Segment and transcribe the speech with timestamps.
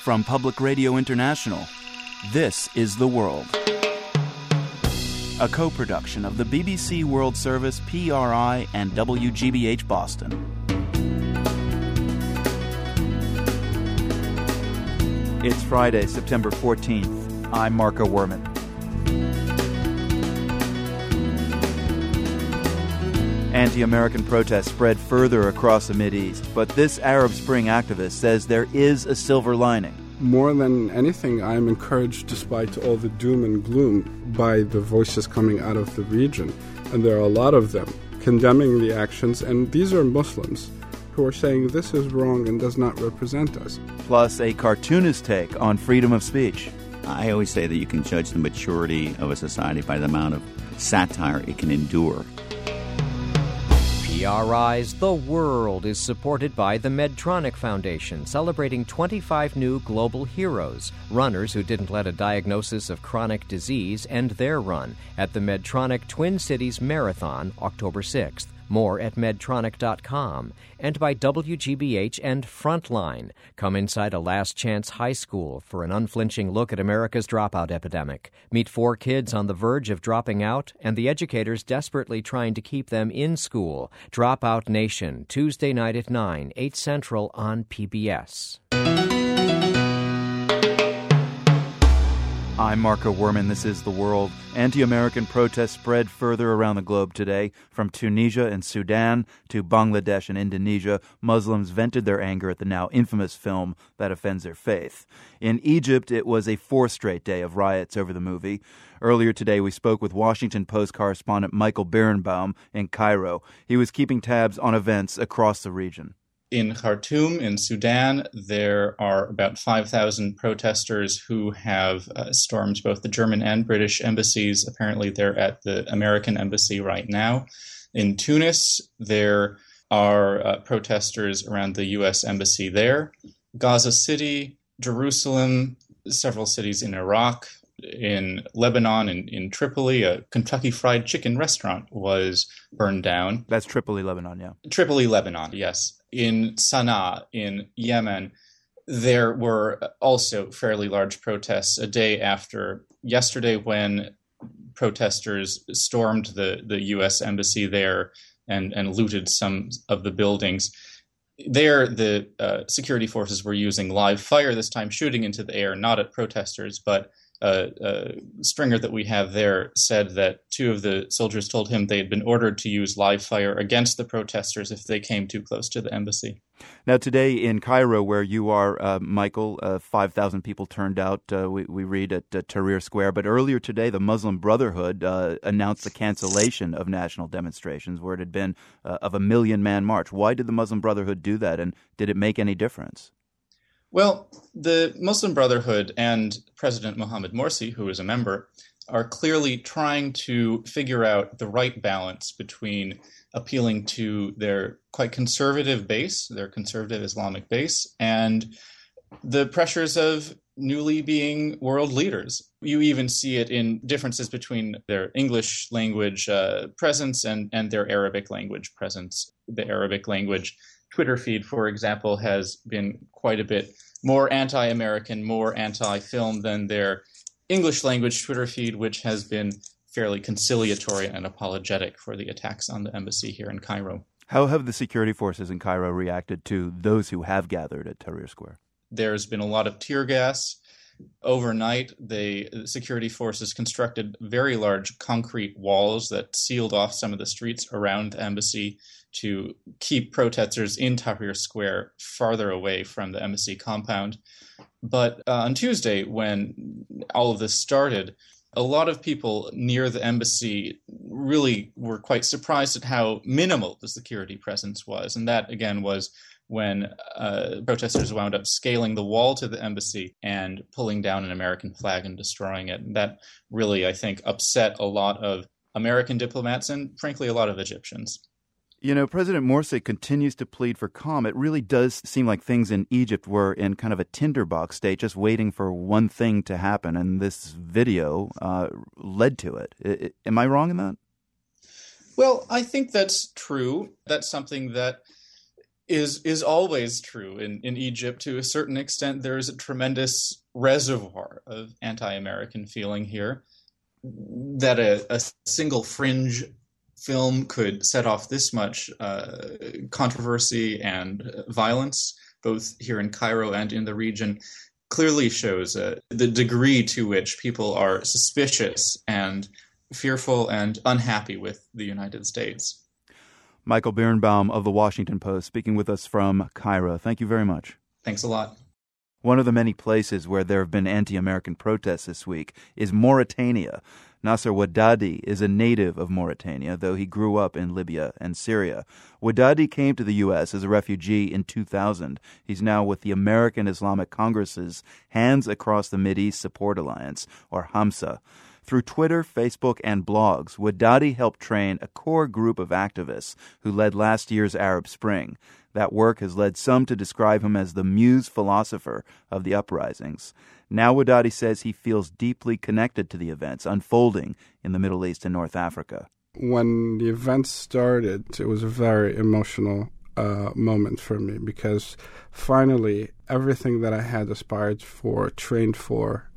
[0.00, 1.68] From Public Radio International,
[2.32, 3.44] this is The World.
[5.38, 10.32] A co production of the BBC World Service, PRI, and WGBH Boston.
[15.44, 17.50] It's Friday, September 14th.
[17.52, 18.49] I'm Marco Werman.
[23.52, 28.68] Anti American protests spread further across the East, but this Arab Spring activist says there
[28.72, 29.94] is a silver lining.
[30.20, 35.58] More than anything, I'm encouraged, despite all the doom and gloom, by the voices coming
[35.58, 36.54] out of the region.
[36.92, 40.70] And there are a lot of them condemning the actions, and these are Muslims
[41.12, 43.80] who are saying this is wrong and does not represent us.
[44.06, 46.70] Plus, a cartoonist take on freedom of speech.
[47.04, 50.34] I always say that you can judge the maturity of a society by the amount
[50.34, 50.42] of
[50.76, 52.24] satire it can endure.
[54.20, 61.54] PRI's The World is supported by the Medtronic Foundation, celebrating 25 new global heroes, runners
[61.54, 66.38] who didn't let a diagnosis of chronic disease end their run at the Medtronic Twin
[66.38, 68.48] Cities Marathon, October 6th.
[68.70, 73.32] More at Medtronic.com and by WGBH and Frontline.
[73.56, 78.30] Come inside a last chance high school for an unflinching look at America's dropout epidemic.
[78.52, 82.62] Meet four kids on the verge of dropping out and the educators desperately trying to
[82.62, 83.90] keep them in school.
[84.12, 88.60] Dropout Nation, Tuesday night at 9, 8 Central on PBS.
[92.60, 93.48] I'm Marco Werman.
[93.48, 94.30] This is The World.
[94.54, 97.52] Anti American protests spread further around the globe today.
[97.70, 102.90] From Tunisia and Sudan to Bangladesh and Indonesia, Muslims vented their anger at the now
[102.92, 105.06] infamous film that offends their faith.
[105.40, 108.60] In Egypt, it was a fourth straight day of riots over the movie.
[109.00, 113.42] Earlier today, we spoke with Washington Post correspondent Michael Birnbaum in Cairo.
[113.66, 116.14] He was keeping tabs on events across the region.
[116.50, 123.08] In Khartoum, in Sudan, there are about 5,000 protesters who have uh, stormed both the
[123.08, 124.66] German and British embassies.
[124.66, 127.46] Apparently, they're at the American embassy right now.
[127.94, 129.58] In Tunis, there
[129.92, 132.24] are uh, protesters around the U.S.
[132.24, 133.12] embassy there.
[133.56, 135.76] Gaza City, Jerusalem,
[136.08, 137.46] several cities in Iraq,
[137.84, 143.44] in Lebanon, in, in Tripoli, a Kentucky Fried Chicken restaurant was burned down.
[143.48, 144.52] That's Tripoli, Lebanon, yeah.
[144.70, 148.32] Tripoli, Lebanon, yes in Sana'a in Yemen,
[148.86, 154.14] there were also fairly large protests a day after yesterday when
[154.74, 157.22] protesters stormed the, the U.S.
[157.22, 158.12] embassy there
[158.48, 160.72] and, and looted some of the buildings.
[161.46, 165.76] There, the uh, security forces were using live fire this time, shooting into the air,
[165.76, 167.10] not at protesters, but
[167.42, 168.12] uh, uh,
[168.42, 172.10] stringer that we have there said that two of the soldiers told him they had
[172.10, 175.80] been ordered to use live fire against the protesters if they came too close to
[175.80, 176.42] the embassy.
[176.86, 181.50] Now, today in Cairo, where you are, uh, Michael, uh, 5,000 people turned out, uh,
[181.50, 183.12] we, we, read at Tahrir Square.
[183.12, 188.20] But earlier today, the Muslim Brotherhood uh, announced the cancellation of national demonstrations where it
[188.20, 190.12] had been of a million man march.
[190.12, 193.12] Why did the Muslim Brotherhood do that, and did it make any difference?
[193.92, 198.48] Well, the Muslim Brotherhood and President Mohamed Morsi, who is a member,
[198.88, 203.00] are clearly trying to figure out the right balance between
[203.34, 208.54] appealing to their quite conservative base, their conservative Islamic base, and
[209.24, 212.50] the pressures of newly being world leaders.
[212.60, 217.90] You even see it in differences between their English language uh, presence and, and their
[217.90, 219.32] Arabic language presence.
[219.48, 220.56] The Arabic language
[220.90, 226.40] Twitter feed, for example, has been quite a bit more anti American, more anti film
[226.42, 227.02] than their
[227.48, 229.52] English language Twitter feed, which has been
[229.94, 234.04] fairly conciliatory and apologetic for the attacks on the embassy here in Cairo.
[234.28, 238.28] How have the security forces in Cairo reacted to those who have gathered at Tahrir
[238.28, 238.60] Square?
[238.92, 240.60] There's been a lot of tear gas
[241.22, 247.26] overnight, the security forces constructed very large concrete walls that sealed off some of the
[247.26, 248.78] streets around the embassy
[249.12, 254.18] to keep protesters in Tahrir Square farther away from the embassy compound.
[254.82, 258.14] But uh, on Tuesday, when all of this started,
[258.54, 263.88] a lot of people near the embassy really were quite surprised at how minimal the
[263.88, 265.16] security presence was.
[265.16, 266.10] And that, again, was
[266.48, 271.30] when uh, protesters wound up scaling the wall to the embassy and pulling down an
[271.30, 272.80] American flag and destroying it.
[272.80, 273.18] And that
[273.50, 275.46] really, I think, upset a lot of
[275.76, 278.29] American diplomats and, frankly, a lot of Egyptians.
[278.82, 281.26] You know, President Morsi continues to plead for calm.
[281.26, 285.00] It really does seem like things in Egypt were in kind of a tinderbox state,
[285.00, 289.74] just waiting for one thing to happen, and this video uh, led to it.
[289.84, 290.96] I, am I wrong in that?
[292.16, 293.90] Well, I think that's true.
[294.06, 295.00] That's something that
[295.86, 299.22] is is always true in, in Egypt to a certain extent.
[299.22, 303.44] There is a tremendous reservoir of anti-American feeling here
[304.02, 306.44] that a, a single fringe
[307.00, 309.48] film could set off this much uh,
[309.90, 314.38] controversy and violence, both here in Cairo and in the region,
[314.90, 319.48] clearly shows uh, the degree to which people are suspicious and
[319.92, 322.86] fearful and unhappy with the United States.
[323.64, 326.98] Michael Birnbaum of the Washington Post speaking with us from Cairo.
[326.98, 327.76] Thank you very much.
[328.04, 328.56] Thanks a lot.
[329.22, 332.92] One of the many places where there have been anti American protests this week is
[332.92, 333.82] Mauritania.
[334.22, 338.84] Nasser Weddady is a native of Mauritania, though he grew up in Libya and Syria.
[339.22, 340.54] Weddady came to the U.S.
[340.54, 342.20] as a refugee in 2000.
[342.44, 348.18] He's now with the American Islamic Congress's Hands Across the Mideast Support Alliance, or HAMSA.
[348.62, 353.94] Through Twitter, Facebook, and blogs, Weddady helped train a core group of activists who led
[353.94, 355.38] last year's Arab Spring.
[355.72, 360.34] That work has led some to describe him as the muse philosopher of the uprisings.
[360.70, 365.24] Now Weddady says he feels deeply connected to the events unfolding in the Middle East
[365.24, 366.06] and North Africa.
[366.36, 371.96] When the events started, it was a very emotional uh, moment for me because
[372.30, 376.30] finally everything that I had aspired for, trained for,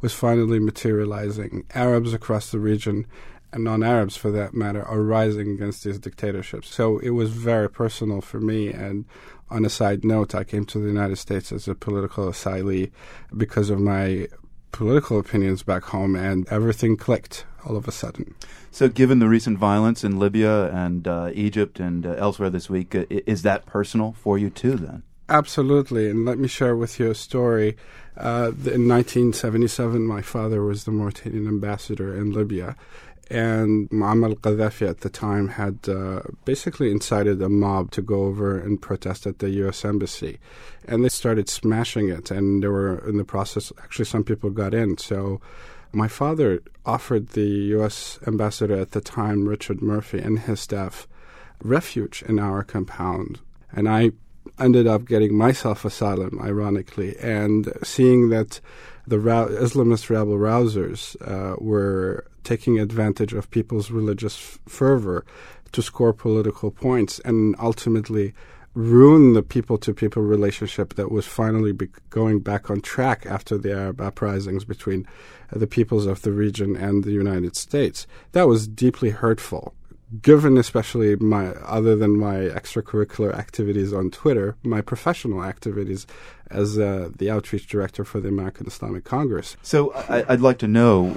[0.00, 1.64] was finally materializing.
[1.74, 3.06] Arabs across the region
[3.52, 6.68] and non Arabs for that matter are rising against these dictatorships.
[6.68, 8.68] So it was very personal for me.
[8.68, 9.06] And
[9.50, 12.90] on a side note, I came to the United States as a political asylee
[13.36, 14.28] because of my
[14.72, 18.34] political opinions back home, and everything clicked all of a sudden.
[18.70, 22.94] So, given the recent violence in Libya and uh, Egypt and uh, elsewhere this week,
[22.94, 25.02] uh, is that personal for you too then?
[25.28, 26.08] Absolutely.
[26.08, 27.76] And let me share with you a story.
[28.16, 32.76] Uh, in 1977, my father was the Mauritanian ambassador in Libya
[33.28, 38.58] and Muammar al-Gaddafi at the time had uh, basically incited a mob to go over
[38.58, 39.84] and protest at the U.S.
[39.84, 40.38] embassy,
[40.86, 42.30] and they started smashing it.
[42.30, 44.98] And there were in the process, actually, some people got in.
[44.98, 45.40] So
[45.92, 48.18] my father offered the U.S.
[48.26, 51.08] ambassador at the time, Richard Murphy, and his staff
[51.62, 53.40] refuge in our compound,
[53.72, 54.12] and I
[54.58, 58.60] ended up getting myself asylum, ironically, and seeing that
[59.06, 65.24] the Ra- Islamist rabble rousers uh, were taking advantage of people's religious f- fervor
[65.72, 68.34] to score political points and ultimately
[68.74, 73.56] ruin the people to people relationship that was finally be- going back on track after
[73.56, 75.06] the Arab uprisings between
[75.52, 78.06] uh, the peoples of the region and the United States.
[78.32, 79.74] That was deeply hurtful
[80.22, 86.06] given especially my other than my extracurricular activities on Twitter, my professional activities
[86.50, 89.56] as uh, the outreach director for the American Islamic Congress.
[89.62, 91.08] So I, would like to know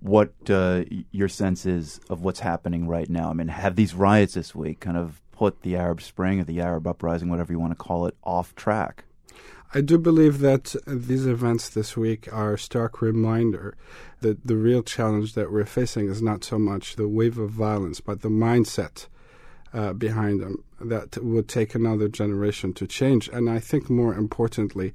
[0.00, 3.30] what uh, your sense is of what's happening right now.
[3.30, 6.60] I mean, have these riots this week kind of put the Arab Spring or the
[6.60, 9.04] Arab uprising, whatever you want to call it, off track?
[9.76, 13.76] I do believe that these events this week are a stark reminder
[14.22, 18.00] that the real challenge that we're facing is not so much the wave of violence,
[18.00, 19.06] but the mindset
[19.74, 23.28] uh, behind them that would take another generation to change.
[23.28, 24.94] And I think more importantly,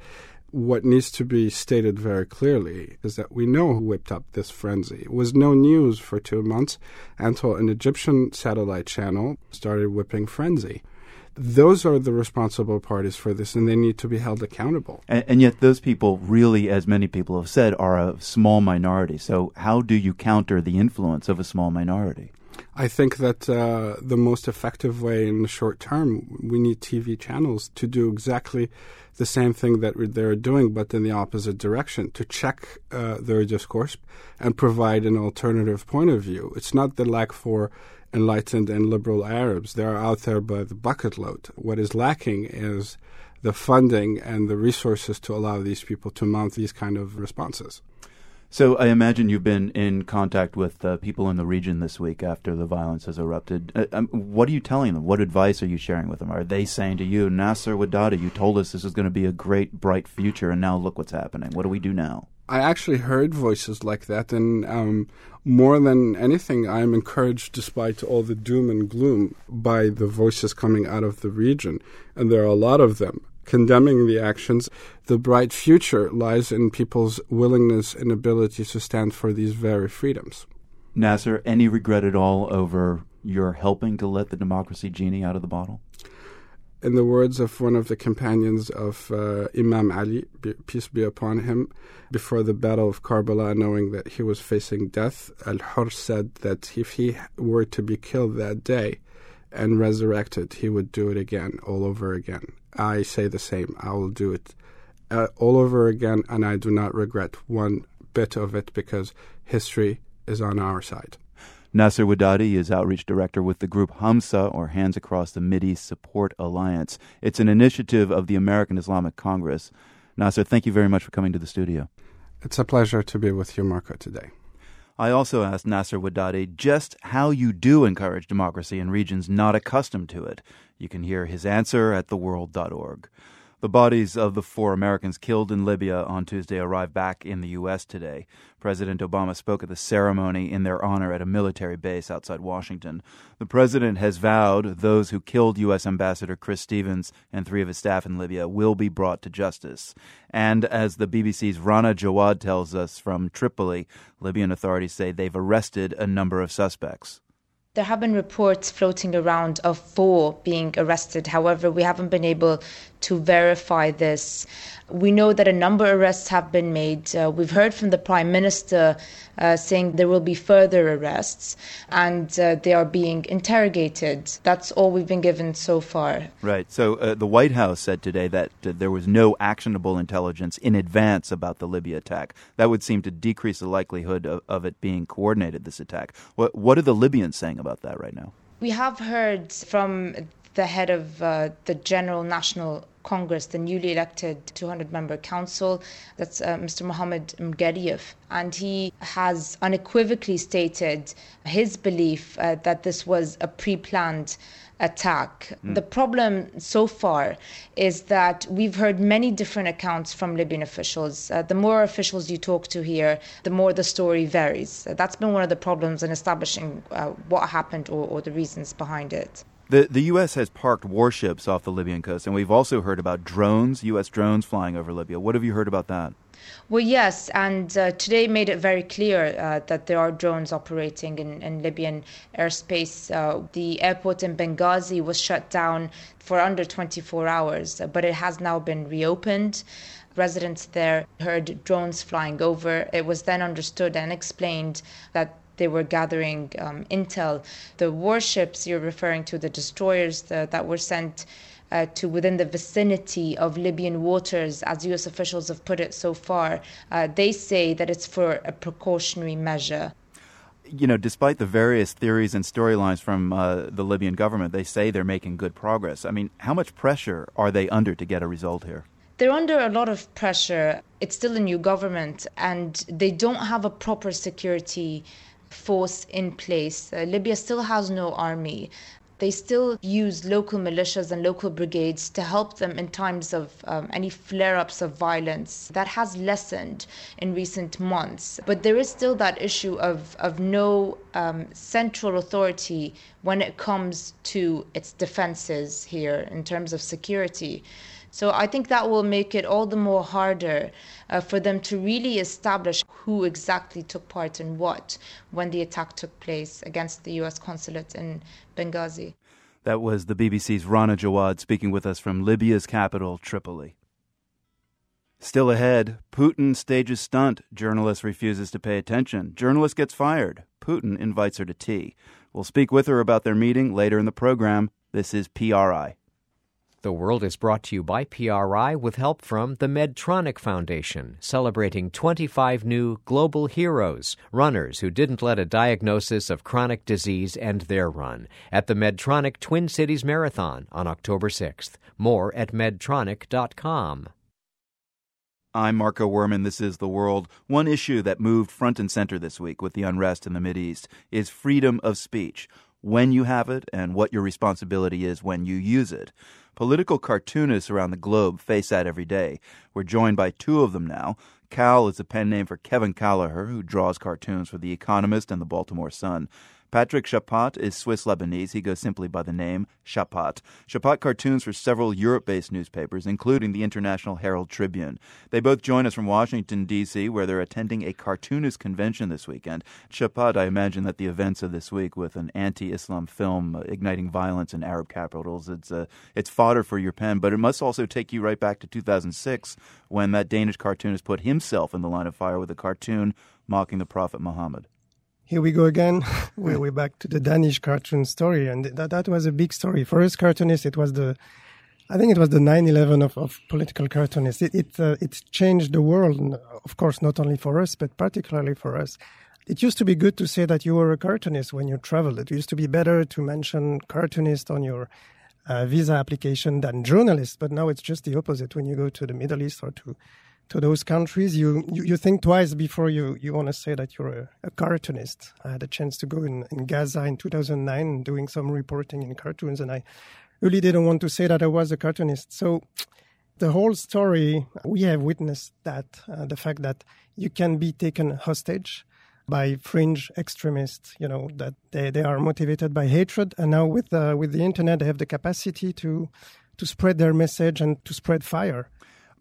[0.49, 4.49] what needs to be stated very clearly is that we know who whipped up this
[4.49, 5.03] frenzy.
[5.03, 6.79] It was no news for two months
[7.19, 10.81] until an Egyptian satellite channel started whipping frenzy
[11.35, 15.03] those are the responsible parties for this, and they need to be held accountable.
[15.07, 19.17] And, and, yet, those people really, as many people have said, are a small minority.
[19.17, 22.31] So, how do you counter the influence of a small minority?
[22.75, 27.19] I think that uh, the most effective way in the short term, we need TV
[27.19, 28.69] channels to do exactly
[29.17, 33.43] the same thing that they're doing, but in the opposite direction, to check uh, their
[33.45, 33.97] discourse
[34.39, 36.53] and provide an alternative point of view.
[36.55, 37.71] It's not the lack for
[38.13, 39.73] enlightened and liberal Arabs.
[39.73, 41.49] They are out there by the bucket load.
[41.55, 42.97] What is lacking is
[43.41, 47.81] the funding and the resources to allow these people to mount these kind of responses.
[48.53, 52.21] So I imagine you've been in contact with uh, people in the region this week
[52.21, 53.71] after the violence has erupted.
[53.73, 55.05] Uh, um, what are you telling them?
[55.05, 56.29] What advice are you sharing with them?
[56.29, 59.23] Are they saying to you, Nasser Weddady, you told us this is going to be
[59.23, 61.51] a great, bright future, and now look what's happening.
[61.51, 62.27] What do we do now?
[62.49, 65.07] I actually heard voices like that, and um,
[65.45, 70.85] more than anything, I'm encouraged, despite all the doom and gloom, by the voices coming
[70.85, 71.79] out of the region,
[72.17, 74.69] and there are a lot of them condemning the actions.
[75.07, 80.47] The bright future lies in people's willingness and ability to stand for these very freedoms.
[80.95, 85.41] Nasser, any regret at all over your helping to let the democracy genie out of
[85.41, 85.81] the bottle?
[86.83, 90.25] in the words of one of the companions of uh, Imam Ali,
[90.65, 91.69] peace be upon him,
[92.11, 96.75] before the Battle of Karbala, knowing that he was facing death, Al Hur said that
[96.75, 98.97] if he were to be killed that day,
[99.51, 102.53] and resurrected, he would do it again, all over again.
[102.77, 103.75] I say the same.
[103.79, 104.55] I will do it
[105.09, 109.99] uh, all over again, and I do not regret one bit of it because history
[110.27, 111.17] is on our side.
[111.73, 116.33] Nasser Weddady is outreach director with the group Hamsa, or Hands Across the Mideast Support
[116.37, 116.97] Alliance.
[117.21, 119.71] It's an initiative of the American Islamic Congress.
[120.17, 121.89] Nasser, thank you very much for coming to the studio.
[122.41, 124.31] It's a pleasure to be with you, Marco, today.
[124.99, 130.09] I also asked Nasser Weddady just how you do encourage democracy in regions not accustomed
[130.09, 130.41] to it.
[130.77, 133.07] You can hear his answer at theworld.org.
[133.61, 137.49] The bodies of the four Americans killed in Libya on Tuesday arrived back in the
[137.49, 137.85] U.S.
[137.85, 138.25] today.
[138.59, 143.03] President Obama spoke at the ceremony in their honor at a military base outside Washington.
[143.37, 145.85] The president has vowed those who killed U.S.
[145.85, 149.93] Ambassador Chris Stevens and three of his staff in Libya will be brought to justice.
[150.31, 153.87] And as the BBC's Rana Jawad tells us from Tripoli,
[154.19, 157.21] Libyan authorities say they've arrested a number of suspects.
[157.73, 161.27] There have been reports floating around of four being arrested.
[161.27, 162.61] However, we haven't been able
[163.01, 164.45] to verify this.
[164.89, 167.15] We know that a number of arrests have been made.
[167.15, 168.97] Uh, we've heard from the Prime Minister
[169.37, 171.55] uh, saying there will be further arrests
[171.89, 174.25] and uh, they are being interrogated.
[174.43, 176.27] That's all we've been given so far.
[176.41, 176.69] Right.
[176.71, 180.75] So uh, the White House said today that uh, there was no actionable intelligence in
[180.75, 182.35] advance about the Libya attack.
[182.57, 186.13] That would seem to decrease the likelihood of, of it being coordinated, this attack.
[186.35, 188.33] What, what are the Libyans saying about that right now?
[188.59, 190.15] We have heard from
[190.53, 195.81] the head of uh, the General National Congress, the newly elected 200 member council.
[196.17, 196.83] That's uh, Mr.
[196.83, 198.13] Mohammed Magariaf.
[198.29, 201.13] And he has unequivocally stated
[201.45, 204.37] his belief uh, that this was a pre planned
[204.79, 205.57] attack.
[205.65, 205.75] Mm.
[205.75, 207.37] The problem so far
[207.75, 211.31] is that we've heard many different accounts from Libyan officials.
[211.31, 214.87] Uh, the more officials you talk to here, the more the story varies.
[214.89, 218.73] That's been one of the problems in establishing uh, what happened or, or the reasons
[218.73, 219.43] behind it.
[219.71, 220.33] The, the U.S.
[220.33, 224.09] has parked warships off the Libyan coast, and we've also heard about drones, U.S.
[224.09, 225.17] drones flying over Libya.
[225.17, 226.11] What have you heard about that?
[226.67, 231.19] Well, yes, and uh, today made it very clear uh, that there are drones operating
[231.19, 232.03] in, in Libyan
[232.37, 233.15] airspace.
[233.15, 238.41] Uh, the airport in Benghazi was shut down for under 24 hours, but it has
[238.41, 239.63] now been reopened.
[240.17, 242.89] Residents there heard drones flying over.
[242.91, 244.81] It was then understood and explained
[245.13, 247.43] that they were gathering um, intel.
[247.77, 251.27] The warships you're referring to, the destroyers the, that were sent
[251.71, 255.05] uh, to within the vicinity of Libyan waters, as U.S.
[255.05, 259.93] officials have put it so far, uh, they say that it's for a precautionary measure.
[260.65, 264.89] You know, despite the various theories and storylines from uh, the Libyan government, they say
[264.89, 266.05] they're making good progress.
[266.05, 268.85] I mean, how much pressure are they under to get a result here?
[269.21, 270.81] They're under a lot of pressure.
[270.99, 275.03] It's still a new government, and they don't have a proper security
[275.53, 276.91] force in place.
[276.93, 278.69] Uh, Libya still has no army.
[279.21, 283.87] They still use local militias and local brigades to help them in times of um,
[283.93, 285.69] any flare ups of violence.
[285.71, 286.87] That has lessened
[287.19, 288.39] in recent months.
[288.47, 294.15] But there is still that issue of, of no um, central authority when it comes
[294.23, 297.63] to its defenses here in terms of security.
[298.11, 300.69] So I think that will make it all the more harder
[301.09, 304.97] uh, for them to really establish who exactly took part in what
[305.31, 307.39] when the attack took place against the U.S.
[307.39, 308.21] consulate in
[308.55, 309.15] Benghazi.
[309.63, 313.75] That was the BBC's Rana Jawad speaking with us from Libya's capital, Tripoli.
[315.19, 317.41] Still ahead, Putin stages stunt.
[317.53, 319.33] Journalist refuses to pay attention.
[319.35, 320.43] Journalist gets fired.
[320.59, 321.95] Putin invites her to tea.
[322.33, 324.71] We'll speak with her about their meeting later in the program.
[324.93, 325.95] This is PRI.
[326.83, 331.91] The World is brought to you by PRI with help from the Medtronic Foundation, celebrating
[331.91, 337.87] 25 new global heroes, runners who didn't let a diagnosis of chronic disease end their
[337.87, 341.73] run, at the Medtronic Twin Cities Marathon on October 6th.
[341.99, 344.09] More at medtronic.com.
[345.53, 346.43] I'm Marco Werman.
[346.43, 347.27] This is The World.
[347.45, 350.87] One issue that moved front and center this week with the unrest in the Mideast
[351.11, 352.49] is freedom of speech
[352.81, 356.11] when you have it and what your responsibility is when you use it.
[356.55, 359.39] Political cartoonists around the globe face that every day.
[359.73, 361.15] We're joined by two of them now.
[361.49, 365.41] Cal is a pen name for Kevin Kallaugher, who draws cartoons for The Economist and
[365.41, 366.27] The Baltimore Sun.
[366.71, 368.53] Patrick Chappatte is Swiss Lebanese.
[368.53, 370.39] He goes simply by the name Chappatte.
[370.69, 374.97] Chappatte cartoons for several Europe based newspapers, including the International Herald Tribune.
[375.31, 379.65] They both join us from Washington, D.C., where they're attending a cartoonist convention this weekend.
[379.89, 384.09] Chappatte, I imagine that the events of this week with an anti Islam film igniting
[384.09, 387.85] violence in Arab capitals, it's, uh, it's fodder for your pen, but it must also
[387.85, 389.57] take you right back to 2006
[389.89, 393.13] when that Danish cartoonist put himself in the line of fire with a cartoon
[393.45, 394.67] mocking the Prophet Muhammad.
[395.25, 396.03] Here we go again.
[396.37, 398.47] we're, we're back to the Danish cartoon story.
[398.47, 399.83] And that, that was a big story.
[399.83, 401.15] For us cartoonists, it was the,
[401.89, 404.41] I think it was the 9-11 of, of political cartoonists.
[404.41, 408.55] It, it, uh, it changed the world, of course, not only for us, but particularly
[408.55, 408.97] for us.
[409.47, 412.19] It used to be good to say that you were a cartoonist when you traveled.
[412.19, 414.89] It used to be better to mention cartoonist on your
[415.47, 418.55] uh, visa application than journalist, but now it's just the opposite.
[418.55, 419.95] When you go to the Middle East or to
[420.51, 423.97] to those countries, you, you, you think twice before you, you want to say that
[423.97, 425.31] you're a, a, cartoonist.
[425.45, 429.15] I had a chance to go in, in Gaza in 2009 doing some reporting in
[429.15, 429.81] cartoons, and I
[430.41, 432.33] really didn't want to say that I was a cartoonist.
[432.33, 432.59] So
[433.37, 436.83] the whole story, we have witnessed that uh, the fact that
[437.15, 438.85] you can be taken hostage
[439.29, 443.33] by fringe extremists, you know, that they, they are motivated by hatred.
[443.37, 446.09] And now with, uh, with the internet, they have the capacity to,
[446.57, 448.67] to spread their message and to spread fire.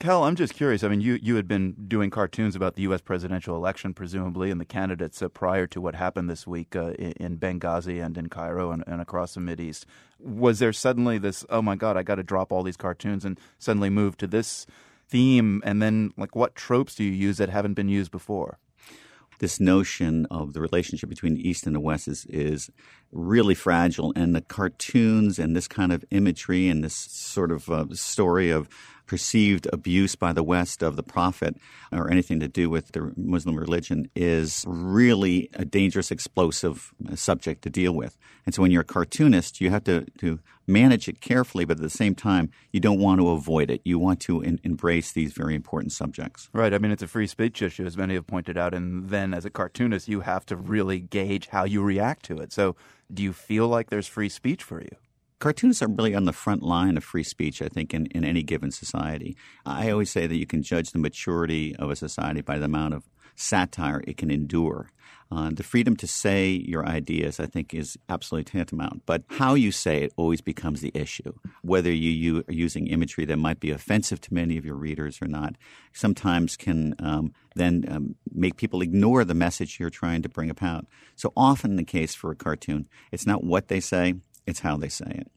[0.01, 0.83] Cal, I'm just curious.
[0.83, 3.03] I mean, you, you had been doing cartoons about the U.S.
[3.03, 7.37] presidential election, presumably, and the candidates uh, prior to what happened this week uh, in,
[7.37, 9.85] Benghazi and in Cairo and, and across the East.
[10.19, 13.39] Was there suddenly this, oh my God, I got to drop all these cartoons and
[13.59, 14.67] suddenly move to this
[15.07, 15.61] theme?
[15.67, 18.59] And then, like, what tropes do you use that haven't been used before?
[19.41, 22.71] This notion of the relationship between the East and the West is, is
[23.11, 24.13] really fragile.
[24.15, 28.69] And the cartoons and this kind of imagery and this sort of uh, story of
[29.07, 31.57] perceived abuse by the West of the Prophet
[31.91, 37.71] or anything to do with the Muslim religion is really a dangerous, explosive subject to
[37.71, 38.17] deal with.
[38.47, 40.39] And so when you're a cartoonist, you have to, to
[40.73, 43.81] manage it carefully, but at the same time, you don't want to avoid it.
[43.85, 46.49] You want to in, embrace these very important subjects.
[46.53, 46.73] Right.
[46.73, 48.75] I mean, it's a free speech issue, as many have pointed out.
[48.75, 52.53] And then as a cartoonist, you have to really gauge how you react to it.
[52.53, 52.77] So
[53.13, 54.97] do you feel like there's free speech for you?
[55.41, 58.43] cartoonists are really on the front line of free speech, I think, in, in any
[58.43, 59.37] given society.
[59.67, 62.95] I always say that you can judge the maturity of a society by the amount
[62.95, 64.91] of satire it can endure.
[65.33, 69.03] Uh, the freedom to say your ideas, I think, is absolutely tantamount.
[69.07, 71.33] But how you say it always becomes the issue.
[71.63, 75.23] Whether you, you are using imagery that might be offensive to many of your readers
[75.23, 75.55] or not,
[75.93, 80.87] sometimes can um, then um, make people ignore the message you're trying to bring about.
[81.15, 84.15] So often, the case for a cartoon, it's not what they say,
[84.47, 85.31] it's how they say it.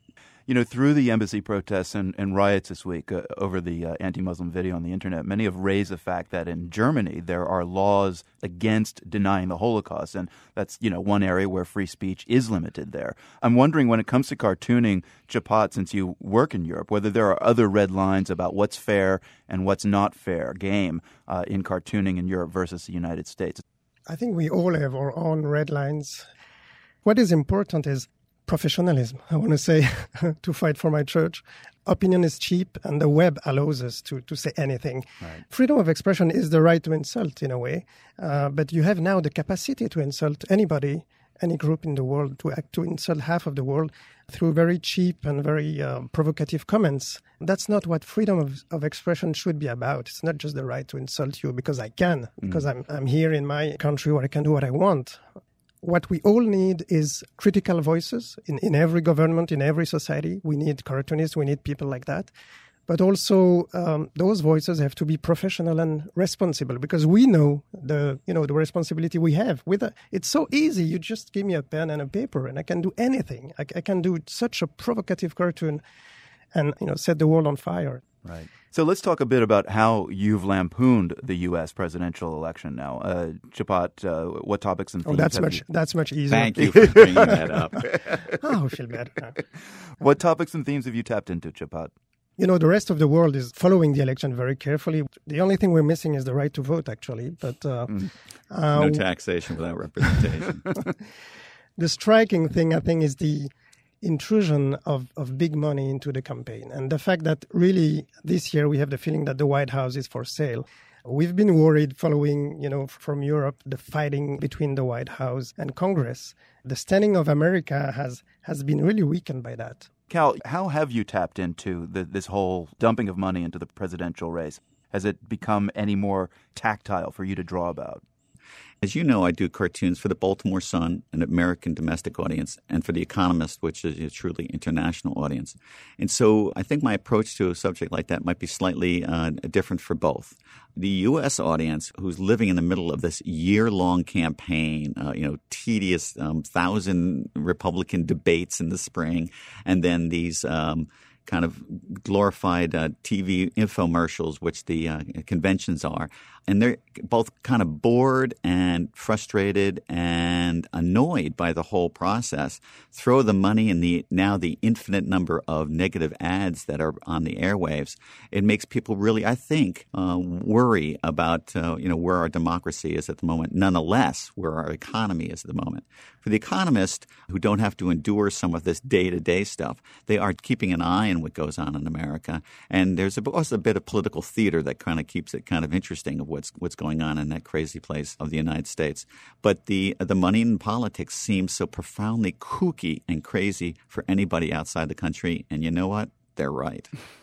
[0.45, 3.95] You know, through the embassy protests and, and riots this week uh, over the uh,
[4.01, 7.45] anti Muslim video on the internet, many have raised the fact that in Germany there
[7.45, 10.15] are laws against denying the Holocaust.
[10.15, 13.15] And that's, you know, one area where free speech is limited there.
[13.41, 17.27] I'm wondering when it comes to cartooning, Chappatte, since you work in Europe, whether there
[17.31, 22.17] are other red lines about what's fair and what's not fair game uh, in cartooning
[22.17, 23.61] in Europe versus the United States.
[24.09, 26.25] I think we all have our own red lines.
[27.03, 28.09] What is important is
[28.45, 29.87] professionalism, I want to say,
[30.41, 31.43] to fight for my church.
[31.85, 35.05] Opinion is cheap, and the web allows us to, to say anything.
[35.21, 35.43] Right.
[35.49, 37.85] Freedom of expression is the right to insult, in a way,
[38.21, 41.03] uh, but you have now the capacity to insult anybody,
[41.41, 43.91] any group in the world, to act, to insult half of the world
[44.31, 47.19] through very cheap and very uh, provocative comments.
[47.41, 50.07] That's not what freedom of, of expression should be about.
[50.07, 52.69] It's not just the right to insult you because I can, because mm.
[52.69, 55.19] I'm, I'm here in my country where I can do what I want
[55.83, 60.39] what we all need is critical voices in, in every government, in every society.
[60.43, 62.31] We need cartoonists, we need people like that.
[62.85, 68.19] But also, um, those voices have to be professional and responsible because we know the
[68.27, 69.63] you know the responsibility we have.
[69.65, 70.83] With a, it's so easy.
[70.83, 73.53] You just give me a pen and a paper, and I can do anything.
[73.57, 75.81] I, I can do such a provocative cartoon,
[76.53, 78.03] and you know set the world on fire.
[78.25, 78.49] Right.
[78.73, 81.71] So let's talk a bit about how you've lampooned the U.S.
[81.71, 82.97] presidential election now.
[83.01, 85.19] Uh, Chappatte, uh, what topics and oh, themes?
[85.19, 85.55] Oh, that's much.
[85.57, 85.61] You...
[85.69, 86.29] That's much easier.
[86.29, 87.75] Thank you for bringing that up.
[88.41, 89.35] oh, I feel better.
[89.99, 91.91] what topics and themes have you tapped into, Chappatte?
[92.37, 95.03] You know, the rest of the world is following the election very carefully.
[95.27, 97.29] The only thing we're missing is the right to vote, actually.
[97.29, 98.09] But uh, mm.
[98.49, 100.63] no taxation without representation.
[101.77, 103.49] the striking thing, I think, is the
[104.03, 106.71] intrusion of, of big money into the campaign.
[106.71, 109.95] And the fact that really this year we have the feeling that the White House
[109.95, 110.67] is for sale.
[111.05, 115.75] We've been worried following, you know, from Europe, the fighting between the White House and
[115.75, 116.33] Congress.
[116.63, 119.89] The standing of America has, has been really weakened by that.
[120.09, 124.31] Cal, how have you tapped into the, this whole dumping of money into the presidential
[124.31, 124.59] race?
[124.93, 128.03] Has it become any more tactile for you to draw about?
[128.83, 132.83] As you know, I do cartoons for the Baltimore Sun, an American domestic audience, and
[132.83, 135.55] for The Economist, which is a truly international audience.
[135.97, 139.29] And so I think my approach to a subject like that might be slightly uh,
[139.49, 140.35] different for both.
[140.75, 141.39] The U.S.
[141.39, 146.43] audience, who's living in the middle of this year-long campaign, uh, you know, tedious um,
[146.43, 149.31] thousand Republican debates in the spring,
[149.63, 150.89] and then these um,
[151.25, 151.63] kind of
[152.03, 156.09] glorified uh, TV infomercials, which the uh, conventions are.
[156.45, 162.59] And they're both kind of bored and frustrated and annoyed by the whole process.
[162.91, 167.23] Throw the money and the now the infinite number of negative ads that are on
[167.23, 167.95] the airwaves.
[168.31, 172.95] It makes people really, I think, uh, worry about uh, you know where our democracy
[172.95, 173.55] is at the moment.
[173.55, 175.85] Nonetheless, where our economy is at the moment.
[176.19, 179.81] For the economists who don't have to endure some of this day to day stuff,
[180.07, 182.41] they are keeping an eye what goes on in America.
[182.69, 185.73] And there's also a bit of political theater that kind of keeps it kind of
[185.73, 189.05] interesting of what's what's going on in that crazy place of the United States.
[189.41, 194.89] But the the money in politics seems so profoundly kooky and crazy for anybody outside
[194.89, 195.45] the country.
[195.49, 196.09] And you know what?
[196.35, 196.87] They're right.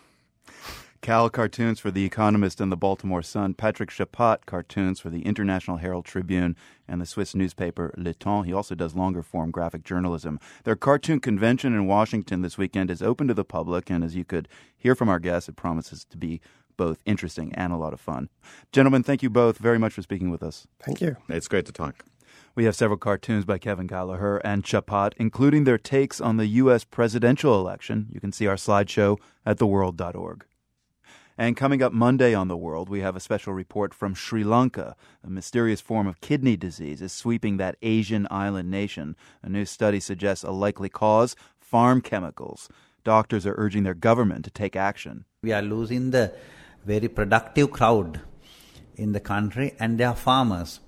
[1.02, 3.54] Cal cartoons for The Economist and the Baltimore Sun.
[3.54, 8.46] Patrick Chappatte cartoons for the International Herald Tribune and the Swiss newspaper Le Temps.
[8.46, 10.38] He also does longer form graphic journalism.
[10.64, 14.26] Their cartoon convention in Washington this weekend is open to the public, and as you
[14.26, 16.42] could hear from our guests, it promises to be
[16.76, 18.28] both interesting and a lot of fun.
[18.70, 20.66] Gentlemen, thank you both very much for speaking with us.
[20.80, 21.16] Thank you.
[21.30, 22.04] It's great to talk.
[22.54, 26.84] We have several cartoons by Kevin Kallaugher and Chappatte, including their takes on the U.S.
[26.84, 28.08] presidential election.
[28.12, 30.44] You can see our slideshow at theworld.org.
[31.40, 34.94] And coming up Monday on The World, we have a special report from Sri Lanka.
[35.24, 39.16] A mysterious form of kidney disease is sweeping that Asian island nation.
[39.42, 42.68] A new study suggests a likely cause farm chemicals.
[43.04, 45.24] Doctors are urging their government to take action.
[45.42, 46.34] We are losing the
[46.84, 48.20] very productive crowd
[48.96, 50.80] in the country, and they are farmers.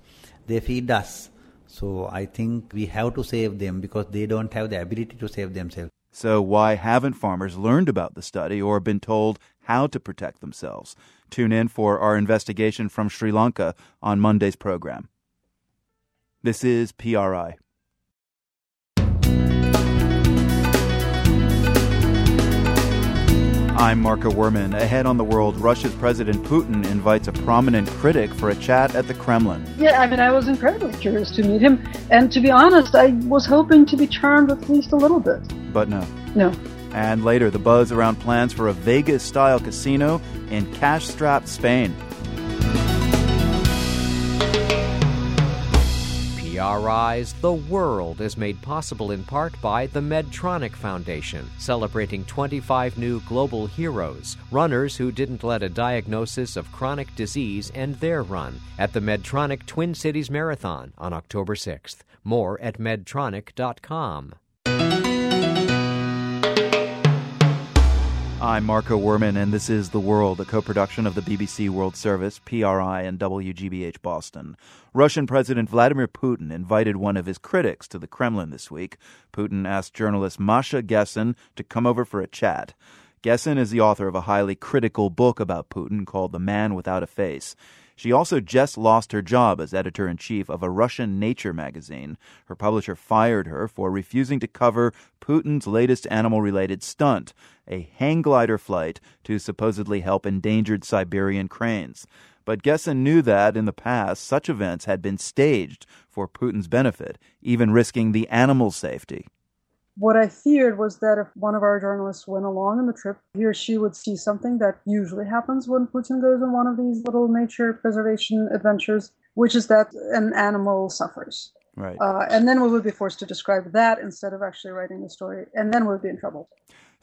[0.45, 1.31] They feed us.
[1.65, 5.27] So I think we have to save them because they don't have the ability to
[5.27, 5.89] save themselves.
[6.15, 10.95] So, why haven't farmers learned about the study or been told how to protect themselves?
[11.31, 15.09] Tune in for our investigation from Sri Lanka on Monday's program.
[16.43, 17.57] This is PRI.
[23.83, 24.73] I'm Marco Werman.
[24.73, 29.09] Ahead on the world, Russia's President Putin invites a prominent critic for a chat at
[29.09, 29.61] the Kremlin.
[29.77, 31.85] Yeah, I mean, I was incredibly curious to meet him.
[32.09, 35.41] And to be honest, I was hoping to be charmed at least a little bit.
[35.73, 36.07] But no.
[36.33, 36.53] No.
[36.93, 41.93] And later, the buzz around plans for a Vegas style casino in cash strapped Spain.
[46.63, 53.19] PRI's The World is made possible in part by the Medtronic Foundation, celebrating 25 new
[53.27, 58.93] global heroes, runners who didn't let a diagnosis of chronic disease end their run at
[58.93, 61.97] the Medtronic Twin Cities Marathon on October 6th.
[62.23, 64.35] More at medtronic.com.
[68.43, 71.95] I'm Marco Werman, and this is The World, a co production of the BBC World
[71.95, 74.57] Service, PRI, and WGBH Boston.
[74.93, 78.97] Russian President Vladimir Putin invited one of his critics to the Kremlin this week.
[79.31, 82.73] Putin asked journalist Masha Gessen to come over for a chat.
[83.23, 87.01] Gessen is the author of a highly critical book about Putin called The Man Without
[87.01, 87.55] a Face.
[87.95, 92.17] She also just lost her job as editor in chief of a Russian nature magazine.
[92.47, 97.33] Her publisher fired her for refusing to cover Putin's latest animal related stunt,
[97.67, 102.05] a hang glider flight to supposedly help endangered Siberian cranes.
[102.45, 107.17] But Gessen knew that in the past such events had been staged for Putin's benefit,
[107.41, 109.27] even risking the animal's safety.
[109.97, 113.17] What I feared was that if one of our journalists went along on the trip,
[113.35, 116.77] he or she would see something that usually happens when Putin goes on one of
[116.77, 121.53] these little nature preservation adventures, which is that an animal suffers.
[121.75, 121.97] Right.
[122.01, 125.09] Uh, and then we would be forced to describe that instead of actually writing the
[125.09, 126.49] story, and then we'd be in trouble.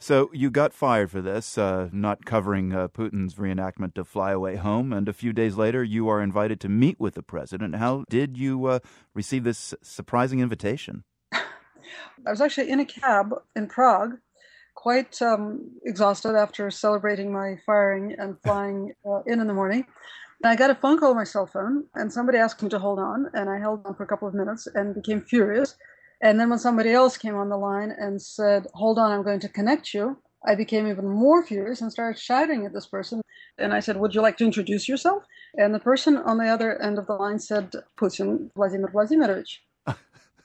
[0.01, 4.55] So you got fired for this, uh, not covering uh, Putin's reenactment of Fly Away
[4.55, 7.75] Home, and a few days later you are invited to meet with the president.
[7.75, 8.79] How did you uh,
[9.13, 11.03] receive this surprising invitation?
[11.31, 11.41] I
[12.25, 14.17] was actually in a cab in Prague,
[14.73, 19.85] quite um, exhausted after celebrating my firing and flying uh, in in the morning.
[20.43, 22.79] And I got a phone call on my cell phone, and somebody asked me to
[22.79, 25.75] hold on, and I held on for a couple of minutes and became furious.
[26.21, 29.39] And then when somebody else came on the line and said, Hold on, I'm going
[29.39, 33.21] to connect you, I became even more furious and started shouting at this person.
[33.57, 35.23] And I said, Would you like to introduce yourself?
[35.57, 39.57] And the person on the other end of the line said, Putin Vladimir Vladimirovich.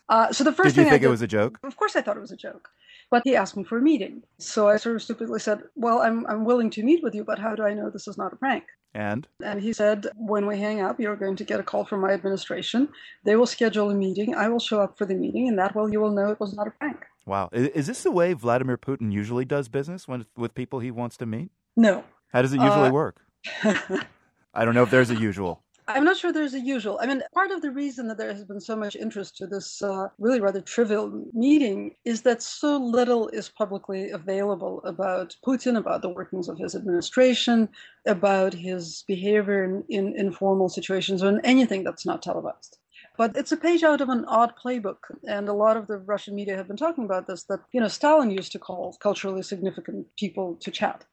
[0.09, 1.59] Uh, so the first did you thing think I did, it was a joke?
[1.65, 2.69] Of course, I thought it was a joke.
[3.11, 4.23] But he asked me for a meeting.
[4.39, 7.41] So I sort of stupidly said, Well, I'm, I'm willing to meet with you, but
[7.41, 8.63] how do I know this is not a prank?
[8.97, 12.01] And And he said, When we hang up, you're going to get a call from
[12.01, 12.89] my administration.
[13.25, 14.35] They will schedule a meeting.
[14.35, 16.55] I will show up for the meeting, and that way you will know it was
[16.55, 17.01] not a prank.
[17.27, 20.91] wow, is, is this the way Vladimir Putin usually does business when, with people he
[20.91, 21.51] wants to meet?
[21.77, 22.05] No.
[22.33, 23.17] How does it usually Uh, work?
[24.55, 25.63] I don't know if there's a usual.
[25.89, 26.99] I'm not sure there's a usual.
[27.01, 29.81] I mean, part of the reason that there has been so much interest to this
[29.83, 36.03] uh, really rather trivial meeting is that so little is publicly available about Putin, about
[36.03, 37.69] the workings of his administration,
[38.05, 42.79] about his behavior in, in informal situations, or in anything that's not televised.
[43.17, 44.99] But it's a page out of an odd playbook.
[45.27, 47.89] And a lot of the Russian media have been talking about this that, you know,
[47.89, 51.05] Stalin used to call culturally significant people to chat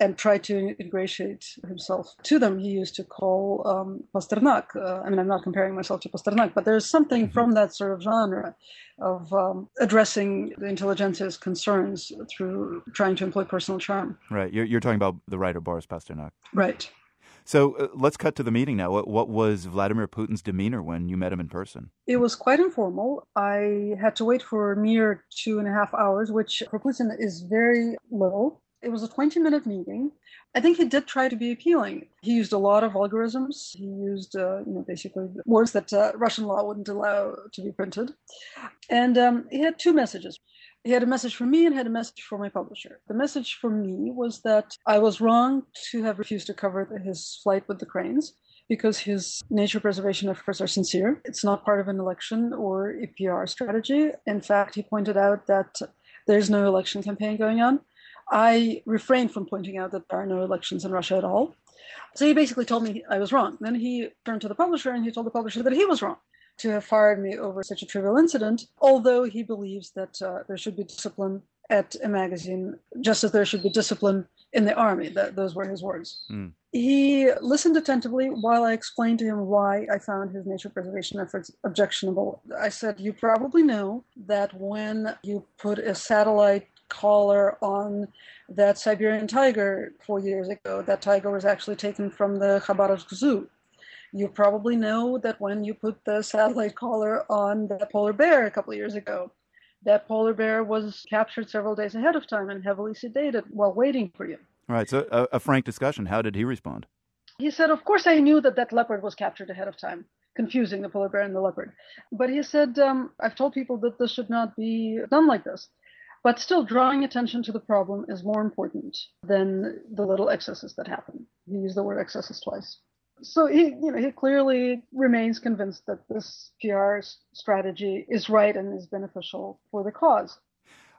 [0.00, 2.58] and try to ingratiate himself to them.
[2.58, 4.74] He used to call um, Pasternak.
[4.76, 7.32] Uh, I mean, I'm not comparing myself to Pasternak, but there's something mm-hmm.
[7.32, 8.54] from that sort of genre
[9.00, 14.18] of um, addressing the intelligentsia's concerns through trying to employ personal charm.
[14.30, 14.52] Right.
[14.52, 16.30] You're, you're talking about the writer Boris Pasternak.
[16.52, 16.90] Right.
[17.48, 18.90] So uh, let's cut to the meeting now.
[18.90, 21.88] What, what, was Vladimir Putin's demeanor when you met him in person?
[22.06, 23.26] It was quite informal.
[23.36, 27.08] I had to wait for a mere two and a half hours, which for Putin
[27.18, 28.60] is very little.
[28.80, 30.12] It was a 20 minute meeting.
[30.54, 32.06] I think he did try to be appealing.
[32.22, 33.74] He used a lot of vulgarisms.
[33.76, 37.72] He used, uh, you know, basically words that uh, Russian law wouldn't allow to be
[37.72, 38.12] printed.
[38.88, 40.38] And um, he had two messages.
[40.84, 43.00] He had a message for me and had a message for my publisher.
[43.08, 47.40] The message for me was that I was wrong to have refused to cover his
[47.42, 48.34] flight with the cranes
[48.68, 51.20] because his nature preservation efforts are sincere.
[51.24, 54.10] It's not part of an election or a PR strategy.
[54.26, 55.80] In fact, he pointed out that
[56.26, 57.80] there's no election campaign going on.
[58.30, 61.54] I refrained from pointing out that there are no elections in Russia at all.
[62.14, 63.58] So he basically told me I was wrong.
[63.60, 66.16] Then he turned to the publisher and he told the publisher that he was wrong
[66.58, 70.56] to have fired me over such a trivial incident, although he believes that uh, there
[70.56, 75.08] should be discipline at a magazine, just as there should be discipline in the army.
[75.08, 76.24] That, those were his words.
[76.30, 76.52] Mm.
[76.72, 81.50] He listened attentively while I explained to him why I found his nature preservation efforts
[81.64, 82.42] objectionable.
[82.58, 88.08] I said, You probably know that when you put a satellite collar on
[88.48, 90.82] that Siberian tiger four years ago.
[90.82, 93.48] That tiger was actually taken from the Khabarovsk Zoo.
[94.12, 98.50] You probably know that when you put the satellite collar on the polar bear a
[98.50, 99.30] couple of years ago,
[99.84, 104.10] that polar bear was captured several days ahead of time and heavily sedated while waiting
[104.16, 104.38] for you.
[104.68, 106.06] All right, so a, a frank discussion.
[106.06, 106.86] How did he respond?
[107.38, 110.06] He said, Of course, I knew that that leopard was captured ahead of time
[110.38, 111.72] confusing the polar bear and the leopard.
[112.12, 115.68] But he said, um, I've told people that this should not be done like this.
[116.24, 120.88] But still, drawing attention to the problem is more important than the little excesses that
[120.88, 121.26] happen.
[121.46, 122.78] He used the word excesses twice.
[123.22, 126.98] So he, you know, he clearly remains convinced that this PR
[127.32, 130.38] strategy is right and is beneficial for the cause.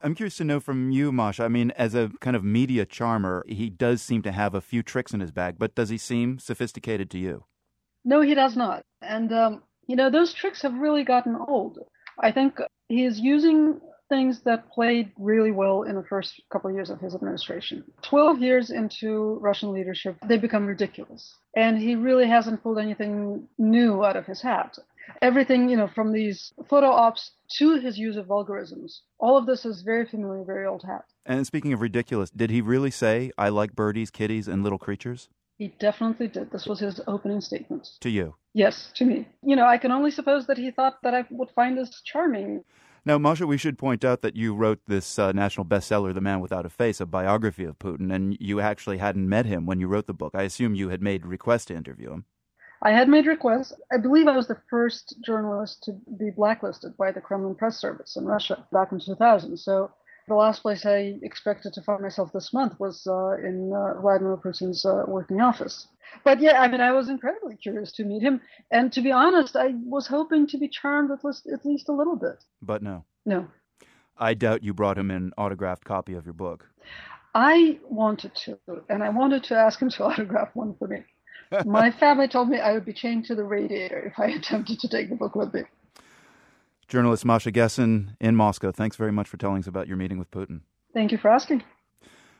[0.01, 1.43] I'm curious to know from you, Masha.
[1.43, 4.81] I mean, as a kind of media charmer, he does seem to have a few
[4.81, 7.45] tricks in his bag, but does he seem sophisticated to you?
[8.05, 8.83] No, he does not.
[9.01, 11.79] And, um, you know, those tricks have really gotten old.
[12.21, 16.75] I think he is using things that played really well in the first couple of
[16.75, 17.83] years of his administration.
[18.01, 21.35] 12 years into Russian leadership, they become ridiculous.
[21.55, 24.77] And he really hasn't pulled anything new out of his hat.
[25.21, 29.65] Everything, you know, from these photo ops to his use of vulgarisms, all of this
[29.65, 31.05] is very familiar, very old hat.
[31.25, 35.29] And speaking of ridiculous, did he really say, I like birdies, kitties, and little creatures?
[35.57, 36.51] He definitely did.
[36.51, 37.89] This was his opening statement.
[37.99, 38.35] To you?
[38.53, 39.27] Yes, to me.
[39.43, 42.63] You know, I can only suppose that he thought that I would find this charming.
[43.09, 46.41] Now, Masha, we should point out that you wrote this uh, national bestseller, The Man
[46.41, 49.87] Without a Face, a biography of Putin, and you actually hadn't met him when you
[49.87, 50.35] wrote the book.
[50.35, 52.25] I assume you had made requests to interview him.
[52.83, 53.73] I had made requests.
[53.91, 58.15] I believe I was the first journalist to be blacklisted by the Kremlin press service
[58.15, 59.57] in Russia back in 2000.
[59.57, 59.89] So
[60.29, 64.37] the last place I expected to find myself this month was uh, in uh, Vladimir
[64.37, 65.87] Putin's uh, working office.
[66.23, 68.39] But yeah, I mean, I was incredibly curious to meet him,
[68.71, 71.91] and to be honest, I was hoping to be charmed at least at least a
[71.91, 72.43] little bit.
[72.61, 73.03] But no.
[73.25, 73.47] No.
[74.17, 76.67] I doubt you brought him an autographed copy of your book.
[77.35, 78.57] I wanted to,
[78.89, 81.03] and I wanted to ask him to autograph one for me.
[81.65, 84.87] My family told me I would be chained to the radiator if I attempted to
[84.87, 85.63] take the book with me.
[86.89, 90.31] Journalist Masha Gessen in Moscow, thanks very much for telling us about your meeting with
[90.31, 90.61] Putin.
[90.91, 91.63] Thank you for asking.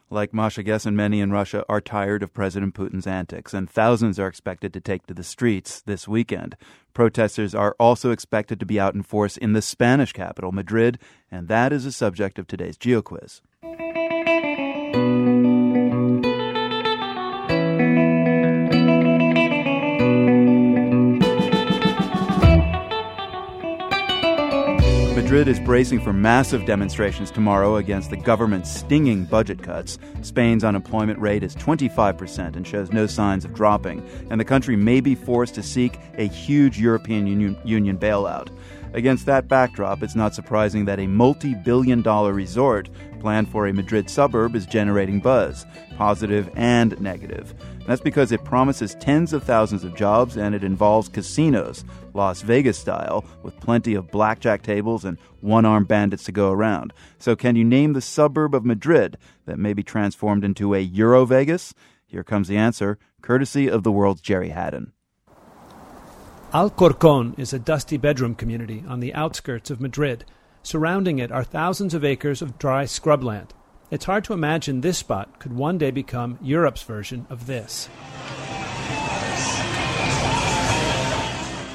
[0.10, 4.26] Like Masha Gessen, many in Russia are tired of President Putin's antics, and thousands are
[4.26, 6.58] expected to take to the streets this weekend.
[6.96, 10.98] Protesters are also expected to be out in force in the Spanish capital, Madrid,
[11.30, 13.42] and that is the subject of today's GeoQuiz.
[25.30, 30.00] Madrid is bracing for massive demonstrations tomorrow against the government's stinging budget cuts.
[30.24, 35.00] Spain's unemployment rate is 25% and shows no signs of dropping, and the country may
[35.00, 38.50] be forced to seek a huge European Union, bailout.
[38.96, 42.90] Against that backdrop, it's not surprising that a multi billion dollar resort
[43.20, 45.64] planned for a Madrid suburb is generating buzz,
[45.96, 47.54] positive and negative.
[47.90, 52.78] That's because it promises tens of thousands of jobs and it involves casinos, Las Vegas
[52.78, 56.94] style, with plenty of blackjack tables and one armed bandits to go around.
[57.18, 61.26] So, can you name the suburb of Madrid that may be transformed into a Euro
[61.26, 61.74] Vegas?
[62.06, 64.94] Here comes the answer, courtesy of the world's Jerry Hadden.
[66.54, 70.26] Alcorcon is a dusty bedroom community on the outskirts of Madrid.
[70.62, 73.50] Surrounding it are thousands of acres of dry scrubland.
[73.92, 77.90] It's hard to imagine this spot could one day become Europe's version of this.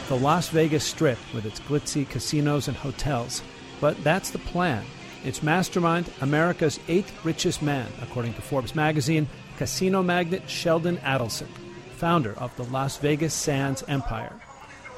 [0.08, 3.42] The Las Vegas Strip with its glitzy casinos and hotels.
[3.80, 4.84] But that's the plan.
[5.24, 11.48] Its mastermind, America's eighth richest man, according to Forbes magazine, casino magnate Sheldon Adelson,
[11.96, 14.40] founder of the Las Vegas Sands Empire.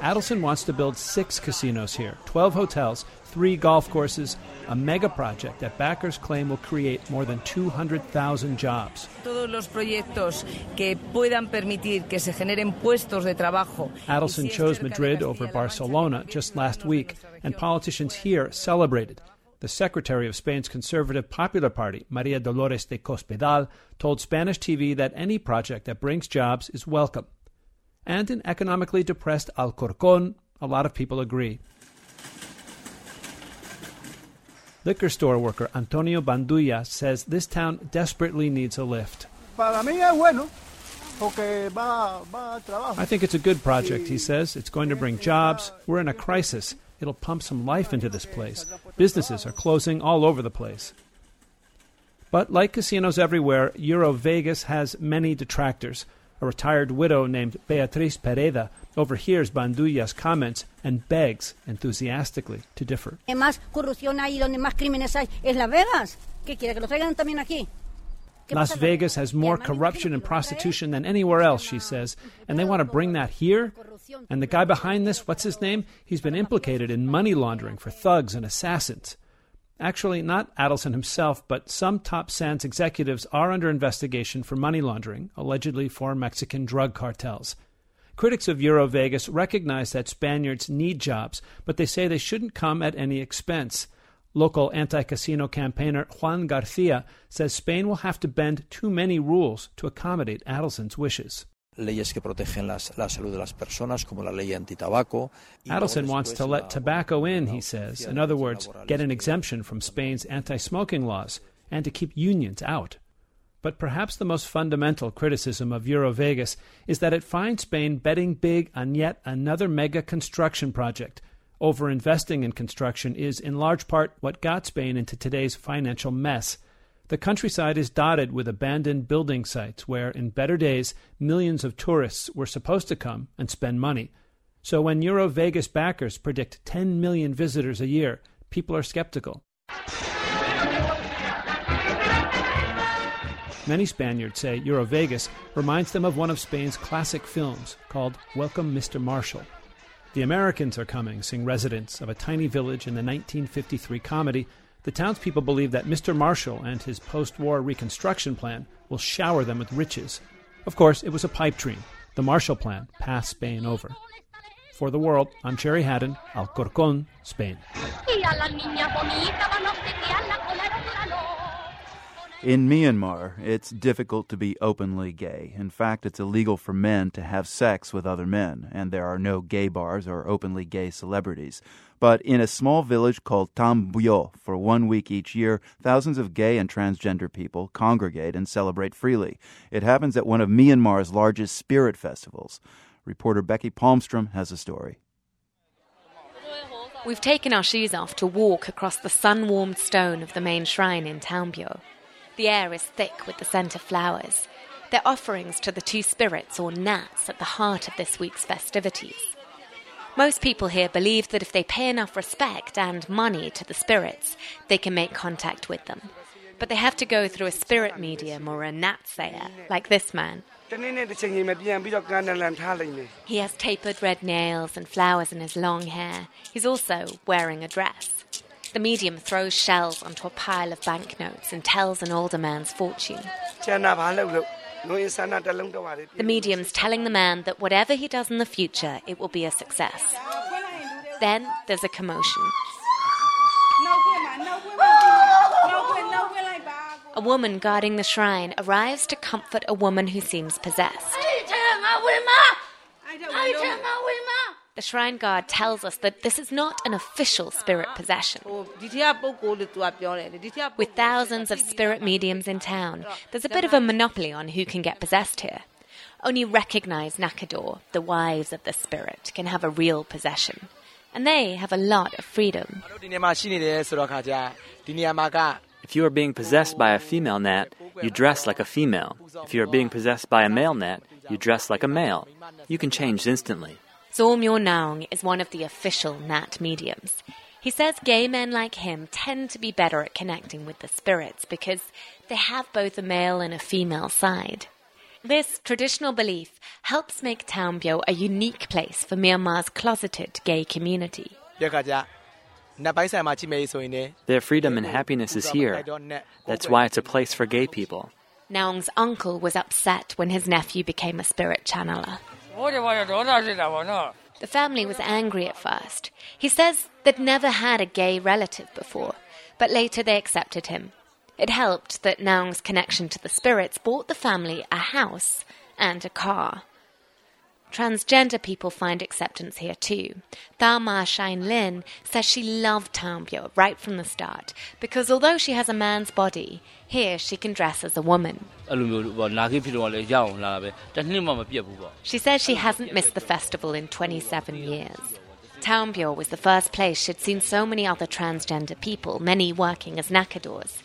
[0.00, 5.60] Adelson wants to build six casinos here, 12 hotels, three golf courses, a mega project
[5.60, 9.08] that backers claim will create more than 200,000 jobs.
[9.22, 13.90] Todos los proyectos que puedan permitir que se generen puestos de trabajo.
[14.06, 19.20] Adelson chose Madrid over Barcelona just last week, and politicians here celebrated.
[19.60, 23.68] The secretary of Spain's conservative Popular Party, Maria Dolores de Cospedal,
[23.98, 27.26] told Spanish TV that any project that brings jobs is welcome.
[28.06, 31.60] And in economically depressed Alcorcon, a lot of people agree.
[34.86, 39.26] Liquor store worker Antonio Bandulla says this town desperately needs a lift.
[39.58, 39.82] I
[43.04, 44.54] think it's a good project, he says.
[44.54, 45.72] It's going to bring jobs.
[45.88, 46.76] We're in a crisis.
[47.00, 48.64] It'll pump some life into this place.
[48.96, 50.92] Businesses are closing all over the place.
[52.30, 56.06] But like casinos everywhere, Euro Vegas has many detractors.
[56.40, 63.18] A retired widow named Beatriz Pereda overhears Bandulla's comments and begs enthusiastically to differ.
[68.52, 72.78] Las Vegas has more corruption and prostitution than anywhere else, she says, and they want
[72.78, 73.72] to bring that here?
[74.30, 75.84] And the guy behind this, what's his name?
[76.04, 79.16] He's been implicated in money laundering for thugs and assassins.
[79.78, 85.30] Actually, not Adelson himself, but some top Sands executives are under investigation for money laundering,
[85.36, 87.56] allegedly for Mexican drug cartels.
[88.16, 92.82] Critics of Euro Vegas recognize that Spaniards need jobs, but they say they shouldn't come
[92.82, 93.86] at any expense.
[94.32, 99.68] Local anti casino campaigner Juan Garcia says Spain will have to bend too many rules
[99.76, 101.44] to accommodate Adelson's wishes.
[101.78, 105.30] Leyes que protegen las, la salud de las personas, como la ley antitabaco.
[105.68, 108.06] Adelson wants to let tobacco in, he says.
[108.06, 112.62] In other words, get an exemption from Spain's anti smoking laws, and to keep unions
[112.62, 112.96] out.
[113.62, 118.70] But perhaps the most fundamental criticism of Eurovegas is that it finds Spain betting big
[118.74, 121.20] on yet another mega construction project.
[121.60, 126.58] Overinvesting in construction is, in large part, what got Spain into today's financial mess.
[127.08, 132.28] The countryside is dotted with abandoned building sites where, in better days, millions of tourists
[132.34, 134.10] were supposed to come and spend money.
[134.62, 139.44] So when Eurovegas backers predict 10 million visitors a year, people are skeptical.
[143.68, 149.00] Many Spaniards say Eurovegas reminds them of one of Spain's classic films called Welcome, Mr.
[149.00, 149.42] Marshall.
[150.14, 154.48] The Americans are coming, sing residents of a tiny village in the 1953 comedy.
[154.86, 156.14] The townspeople believe that Mr.
[156.14, 160.20] Marshall and his post war reconstruction plan will shower them with riches.
[160.64, 161.82] Of course, it was a pipe dream.
[162.14, 163.90] The Marshall Plan passed Spain over.
[164.74, 167.58] For the world, I'm Jerry Hadden, Alcorcon, Spain.
[172.44, 175.52] In Myanmar, it's difficult to be openly gay.
[175.56, 179.18] In fact, it's illegal for men to have sex with other men, and there are
[179.18, 181.60] no gay bars or openly gay celebrities.
[181.98, 186.58] But in a small village called Taumbyo, for one week each year, thousands of gay
[186.58, 189.38] and transgender people congregate and celebrate freely.
[189.70, 192.60] It happens at one of Myanmar's largest spirit festivals.
[193.04, 194.98] Reporter Becky Palmstrom has a story.
[197.06, 200.64] We've taken our shoes off to walk across the sun warmed stone of the main
[200.64, 201.80] shrine in Taumbyo.
[202.36, 204.48] The air is thick with the scent of flowers.
[204.90, 209.35] They're offerings to the two spirits or nats at the heart of this week's festivities.
[210.16, 214.34] Most people here believe that if they pay enough respect and money to the spirits,
[214.68, 216.00] they can make contact with them.
[216.58, 220.42] But they have to go through a spirit medium or a natsayer, like this man.
[223.26, 226.28] He has tapered red nails and flowers in his long hair.
[226.50, 228.24] He's also wearing a dress.
[228.72, 233.20] The medium throws shells onto a pile of banknotes and tells an older man's fortune.
[234.88, 239.44] The medium's telling the man that whatever he does in the future, it will be
[239.44, 240.14] a success.
[241.20, 242.42] Then there's a commotion.
[247.14, 251.16] A woman guarding the shrine arrives to comfort a woman who seems possessed.
[254.76, 258.42] The shrine guard tells us that this is not an official spirit possession.
[260.76, 264.66] With thousands of spirit mediums in town, there's a bit of a monopoly on who
[264.66, 265.60] can get possessed here.
[266.22, 270.68] Only recognized Nakador, the wives of the spirit, can have a real possession.
[271.14, 272.82] And they have a lot of freedom.
[275.82, 279.16] If you are being possessed by a female nat, you dress like a female.
[279.44, 282.28] If you are being possessed by a male nat, you dress like a male.
[282.68, 283.78] You can change instantly.
[284.16, 287.22] Zormyor Naung is one of the official Nat mediums.
[287.60, 291.44] He says gay men like him tend to be better at connecting with the spirits
[291.44, 291.82] because
[292.28, 294.68] they have both a male and a female side.
[295.22, 301.32] This traditional belief helps make Taumbyo a unique place for Myanmar's closeted gay community.
[301.58, 301.68] Their
[304.40, 305.84] freedom and happiness is here.
[306.46, 308.10] That's why it's a place for gay people.
[308.50, 312.18] Naung's uncle was upset when his nephew became a spirit channeler.
[314.40, 316.10] The family was angry at first.
[316.38, 319.14] He says they'd never had a gay relative before,
[319.58, 320.92] but later they accepted him.
[321.36, 325.44] It helped that Naung's connection to the spirits bought the family a house
[325.78, 326.62] and a car.
[327.70, 330.22] Transgender people find acceptance here too.
[330.58, 335.68] Tharma Shine Lin says she loved Taumbyo right from the start because although she has
[335.68, 338.44] a man's body, here she can dress as a woman.
[342.02, 345.18] She says she hasn't missed the festival in 27 years.
[345.60, 350.10] Taumbyo was the first place she'd seen so many other transgender people, many working as
[350.10, 350.82] nakadors.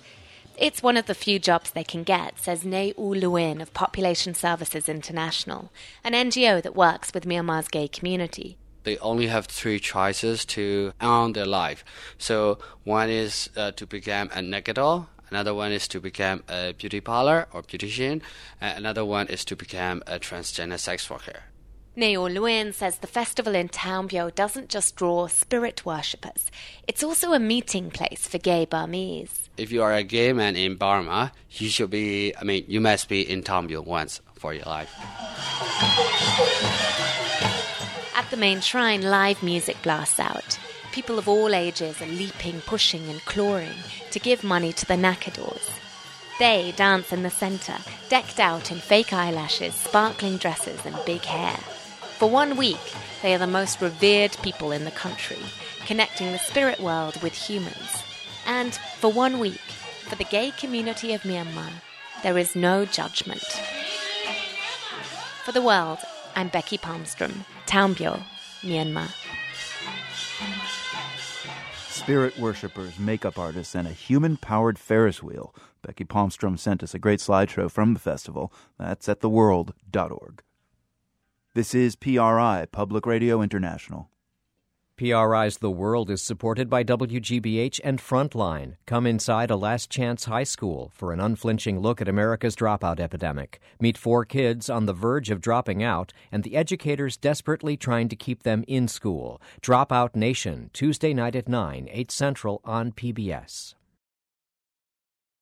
[0.57, 4.33] It's one of the few jobs they can get, says Ne U Luin of Population
[4.33, 5.71] Services International,
[6.03, 8.57] an NGO that works with Myanmar's gay community.
[8.83, 11.85] They only have three choices to earn their life.
[12.17, 16.99] So one is uh, to become a nakador, another one is to become a beauty
[16.99, 18.21] parlor or beautician,
[18.59, 21.43] and another one is to become a transgender sex worker.
[21.93, 26.49] Neo Luin says the festival in Taumbyo doesn't just draw spirit worshippers,
[26.87, 29.49] it's also a meeting place for gay Burmese.
[29.57, 33.09] If you are a gay man in Burma, you should be, I mean, you must
[33.09, 34.93] be in Taumbyo once for your life.
[38.15, 40.57] At the main shrine, live music blasts out.
[40.91, 43.77] People of all ages are leaping, pushing, and clawing
[44.11, 45.71] to give money to the nakadors.
[46.37, 47.77] They dance in the center,
[48.09, 51.55] decked out in fake eyelashes, sparkling dresses, and big hair.
[52.17, 52.79] For one week,
[53.21, 55.37] they are the most revered people in the country,
[55.85, 58.03] connecting the spirit world with humans.
[58.45, 59.61] And for one week,
[60.09, 61.71] for the gay community of Myanmar,
[62.21, 63.45] there is no judgment.
[65.45, 65.99] For the world,
[66.35, 68.23] I'm Becky Palmstrom, Taumbyo,
[68.61, 69.11] Myanmar.
[72.01, 75.53] Spirit worshippers, makeup artists, and a human powered Ferris wheel.
[75.83, 78.51] Becky Palmstrom sent us a great slideshow from the festival.
[78.79, 80.41] That's at theworld.org.
[81.53, 84.09] This is PRI, Public Radio International.
[85.01, 88.75] PRI's The World is supported by WGBH and Frontline.
[88.85, 93.59] Come inside a last chance high school for an unflinching look at America's dropout epidemic.
[93.79, 98.15] Meet four kids on the verge of dropping out and the educators desperately trying to
[98.15, 99.41] keep them in school.
[99.63, 103.73] Dropout Nation, Tuesday night at 9, 8 Central on PBS.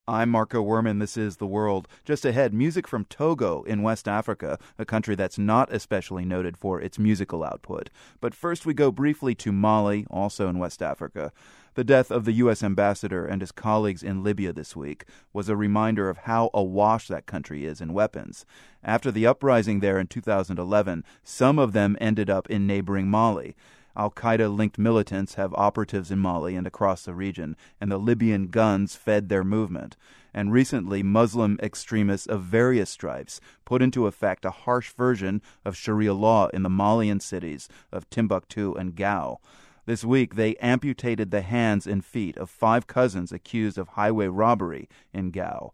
[0.10, 1.00] I'm Marco Werman.
[1.00, 1.88] This is The World.
[2.04, 6.82] Just ahead, music from Togo in West Africa, a country that's not especially noted for
[6.82, 7.92] its musical output.
[8.20, 11.32] But first, we go briefly to Mali, also in West Africa.
[11.76, 12.64] The death of the U.S.
[12.64, 17.28] ambassador and his colleagues in Libya this week was a reminder of how awash that
[17.28, 18.48] country is in weapons.
[18.84, 23.56] After the uprising there in 2011, some of them ended up in neighboring Mali.
[24.00, 28.48] Al Qaeda linked militants have operatives in Mali and across the region, and the Libyan
[28.48, 29.98] guns fed their movement.
[30.34, 36.14] And recently, Muslim extremists of various stripes put into effect a harsh version of Sharia
[36.14, 39.42] law in the Malian cities of Timbuktu and Gao.
[39.86, 44.88] This week, they amputated the hands and feet of five cousins accused of highway robbery
[45.12, 45.74] in Gao.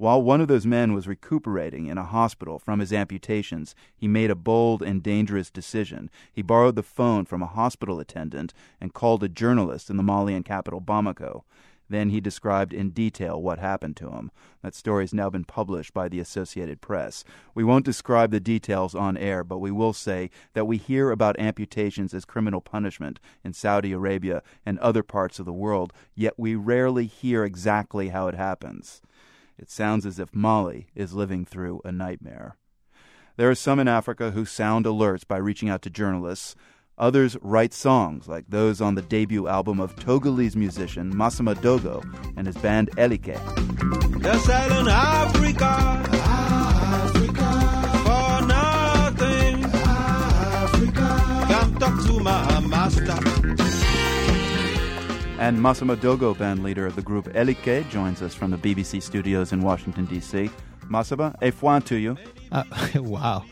[0.00, 4.30] While one of those men was recuperating in a hospital from his amputations, he made
[4.30, 6.08] a bold and dangerous decision.
[6.32, 10.42] He borrowed the phone from a hospital attendant and called a journalist in the Malian
[10.42, 11.42] capital, Bamako.
[11.90, 14.30] Then he described in detail what happened to him.
[14.62, 17.22] That story has now been published by the Associated Press.
[17.54, 21.38] We won't describe the details on air, but we will say that we hear about
[21.38, 26.54] amputations as criminal punishment in Saudi Arabia and other parts of the world, yet we
[26.54, 29.02] rarely hear exactly how it happens.
[29.60, 32.56] It sounds as if Mali is living through a nightmare.
[33.36, 36.56] There are some in Africa who sound alerts by reaching out to journalists.
[36.96, 42.02] Others write songs, like those on the debut album of Togolese musician Massimo Dogo
[42.38, 43.36] and his band Elike.
[48.06, 49.64] For nothing.
[50.64, 53.69] Africa, talk to my master.
[55.40, 59.54] And Massimo Dogo, band leader of the group Elike, joins us from the BBC studios
[59.54, 60.50] in Washington, D.C.
[60.90, 62.18] Massimo, a foin to you.
[62.52, 62.64] Uh,
[62.96, 63.42] wow.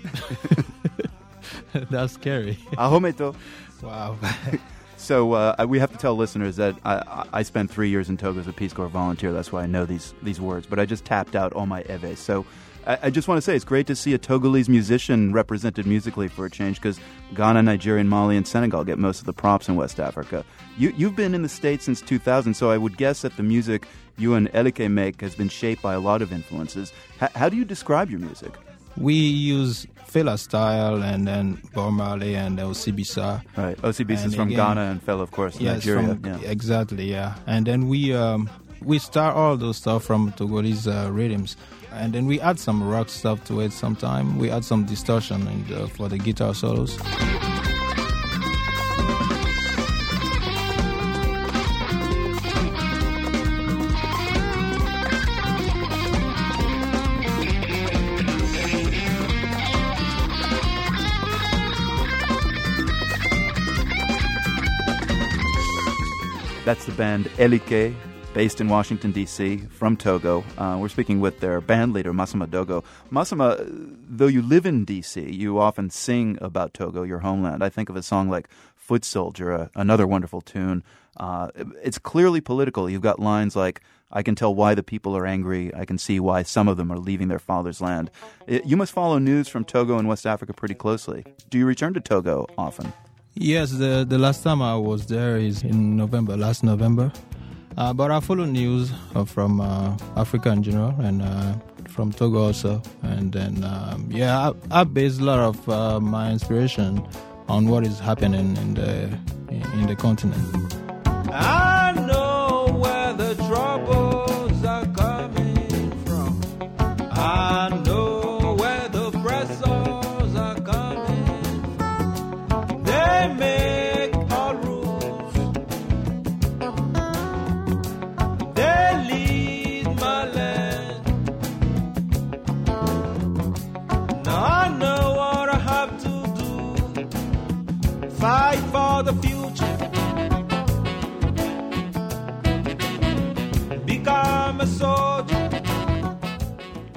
[1.73, 2.59] That's scary.
[2.73, 3.35] Ahometo.
[3.83, 4.19] Wow.
[4.99, 8.39] so uh, we have to tell listeners that I, I spent three years in Togo
[8.39, 9.33] as a Peace Corps volunteer.
[9.33, 10.67] That's why I know these these words.
[10.67, 12.17] But I just tapped out all my Ewe.
[12.17, 12.45] So
[12.87, 16.29] I, I just want to say it's great to see a Togolese musician represented musically
[16.29, 16.99] for a change because
[17.35, 20.45] Ghana, Nigeria, Mali, and Senegal get most of the props in West Africa.
[20.77, 23.87] You, you've been in the States since 2000, so I would guess that the music
[24.17, 26.93] you and Elike make has been shaped by a lot of influences.
[27.23, 28.53] H- how do you describe your music?
[28.97, 33.43] We use Fela style and then Bob Marley and Osibisa.
[33.57, 36.15] Right, Osibisa is from again, Ghana and Fela, of course, yes, Nigeria.
[36.17, 36.51] From, yeah.
[36.51, 37.35] Exactly, yeah.
[37.47, 38.51] And then we um,
[38.83, 41.57] we start all those stuff from Togolese uh, rhythms
[41.93, 44.39] and then we add some rock stuff to it sometime.
[44.39, 46.97] We add some distortion the, for the guitar solos.
[66.65, 67.95] That's the band Elike
[68.35, 70.45] based in Washington, D.C., from Togo.
[70.57, 72.85] Uh, we're speaking with their band leader, Massimo Dogo.
[73.11, 77.63] Massimo, though you live in D.C., you often sing about Togo, your homeland.
[77.63, 80.83] I think of a song like Foot Soldier, uh, another wonderful tune.
[81.17, 81.49] Uh,
[81.83, 82.89] it's clearly political.
[82.89, 85.75] You've got lines like, I can tell why the people are angry.
[85.75, 88.11] I can see why some of them are leaving their father's land.
[88.47, 91.25] It, you must follow news from Togo and West Africa pretty closely.
[91.51, 92.93] Do you return to Togo often?
[93.35, 97.13] Yes, the, the last time I was there is in November, last November.
[97.79, 101.55] Uh, but I follow news uh, from uh, Africa in general and uh,
[101.89, 102.83] from Togo also.
[103.03, 107.07] And then, um, yeah, I, I, base a lot of my inspiration
[107.49, 109.17] on what is happening in the
[109.49, 110.45] in the continent.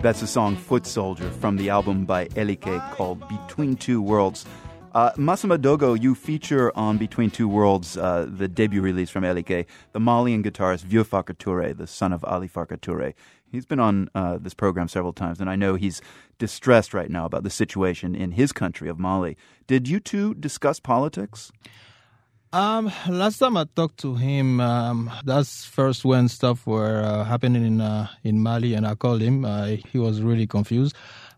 [0.01, 4.47] That's the song Foot Soldier from the album by Elike called Between Two Worlds.
[4.95, 9.67] Uh, Massimo Dogo, you feature on Between Two Worlds, uh, the debut release from Elike,
[9.91, 13.13] the Malian guitarist Vieux Farka Touré, the son of Ali Farka Touré.
[13.45, 16.01] He's been on uh, this program several times, and I know he's
[16.39, 19.37] distressed right now about the situation in his country of Mali.
[19.67, 21.51] Did you two discuss politics?
[22.53, 27.65] Um, last time I talked to him, um, that's first when stuff were uh, happening
[27.65, 29.45] in uh, in Mali, and I called him.
[29.45, 30.93] Uh, he was really confused,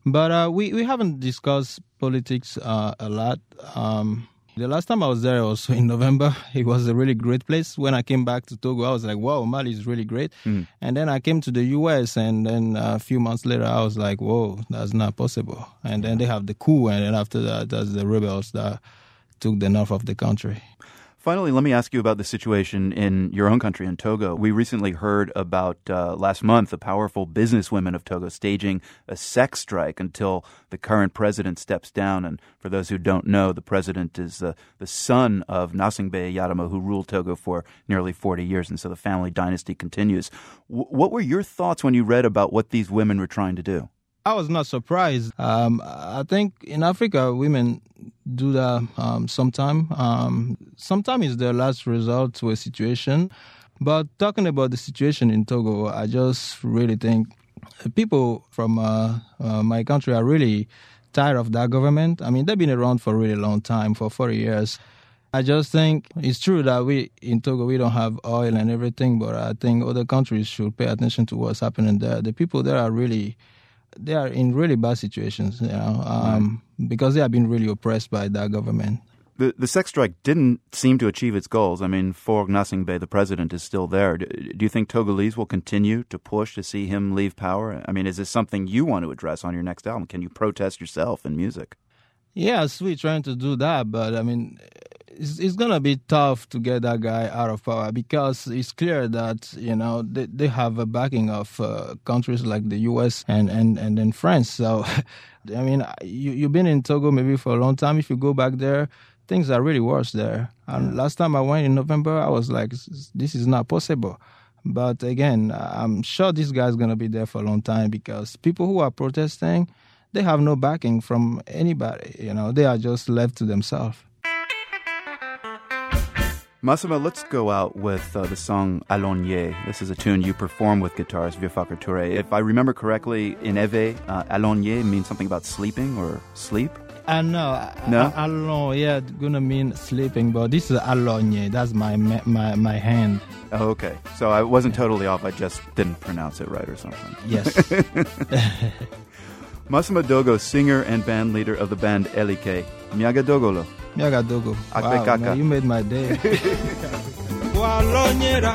[0.07, 3.39] but uh, we we haven't discussed politics uh, a lot.
[3.76, 6.36] Um, the last time I was there was in November.
[6.55, 7.78] It was a really great place.
[7.78, 10.34] When I came back to Togo, I was like, wow, Mali is really great.
[10.45, 10.68] Mm.
[10.82, 13.99] And then I came to the US, and then a few months later, I was
[13.99, 15.68] like, whoa, that's not possible.
[15.84, 18.82] And then they have the coup, and then after that, that's the rebels that
[19.39, 20.59] took the north of the country.
[21.24, 24.36] Finally, let me ask you about the situation in your own country, in Togo.
[24.36, 29.61] We recently heard about uh, last month the powerful businesswomen of Togo staging a sex
[29.61, 32.26] strike until the current president steps down.
[32.26, 36.69] And for those who don't know, the president is uh, the son of Gnassingbé Eyadema,
[36.69, 38.69] who ruled Togo for nearly 40 years.
[38.69, 40.30] And so the family dynasty continues.
[40.69, 43.63] W- what were your thoughts when you read about what these women were trying to
[43.63, 43.88] do?
[44.26, 45.34] I was not surprised.
[45.38, 47.82] Um, I think in Africa, women
[48.36, 49.91] do that um, sometime.
[49.91, 53.30] Um, sometime is the last resort to a situation.
[53.82, 57.28] But talking about the situation in Togo, I just really think
[57.95, 60.69] people from uh, uh, my country are really
[61.11, 62.21] tired of that government.
[62.21, 64.80] I mean, they've been around for a really long time, for 40 years.
[65.34, 69.19] I just think it's true that we in Togo we don't have oil and everything,
[69.19, 72.21] but I think other countries should pay attention to what's happening there.
[72.21, 73.36] The people there are really
[74.00, 76.89] they are in really bad situations, you know, um, right.
[76.89, 79.00] because they have been really oppressed by that government.
[79.38, 81.82] The, the sex strike didn't seem to achieve its goals.
[81.82, 84.18] I mean, Faure Gnassingbé, the president, is still there.
[84.18, 87.84] Do, do, you think Togolese will continue to push to see him leave power?
[87.88, 90.06] I mean, is this something you want to address on your next album?
[90.06, 91.78] Can you protest yourself in music?
[92.36, 94.60] Yes, we're trying to do that, but I mean,
[95.18, 98.72] it's, it's going to be tough to get that guy out of power because it's
[98.72, 103.24] clear that you know they, they have a backing of uh, countries like the U.S.
[103.28, 104.49] and and and then France.
[104.49, 104.86] So,
[105.55, 107.99] I mean, you you've been in Togo maybe for a long time.
[107.99, 108.89] If you go back there,
[109.28, 110.49] things are really worse there.
[110.68, 112.72] And last time I went in November, I was like,
[113.16, 114.20] this is not possible.
[114.66, 118.38] But again, I'm sure this guy's going to be there for a long time because
[118.38, 119.68] people who are protesting,
[120.14, 122.16] they have no backing from anybody.
[122.18, 123.97] You know, they are just left to themselves.
[126.66, 129.53] Massimo, let's go out with uh, the song Alonier.
[129.66, 132.16] This is a tune you perform with guitarist Vieux Touré.
[132.16, 136.72] If I remember correctly, in Ewe, uh, Alonier means something about sleeping or sleep.
[137.05, 138.14] Uh, no, No?
[138.16, 141.51] Alon, yeah, gonna mean sleeping, but this is Alonye.
[141.51, 143.20] That's my my my hand.
[143.51, 143.97] Oh, okay.
[144.16, 145.26] So I wasn't totally off.
[145.26, 147.18] I just didn't pronounce it right or something.
[147.28, 147.59] Yes.
[149.70, 152.66] Massimo Dogo, singer and band leader of the band Elike.
[152.93, 153.22] Miaga
[153.96, 153.98] Dogolo.
[153.98, 154.56] Miaga Dogo.
[154.72, 155.18] Akbe Wow, Kaka.
[155.26, 156.08] man, you made my day.
[157.54, 158.54] Walonyera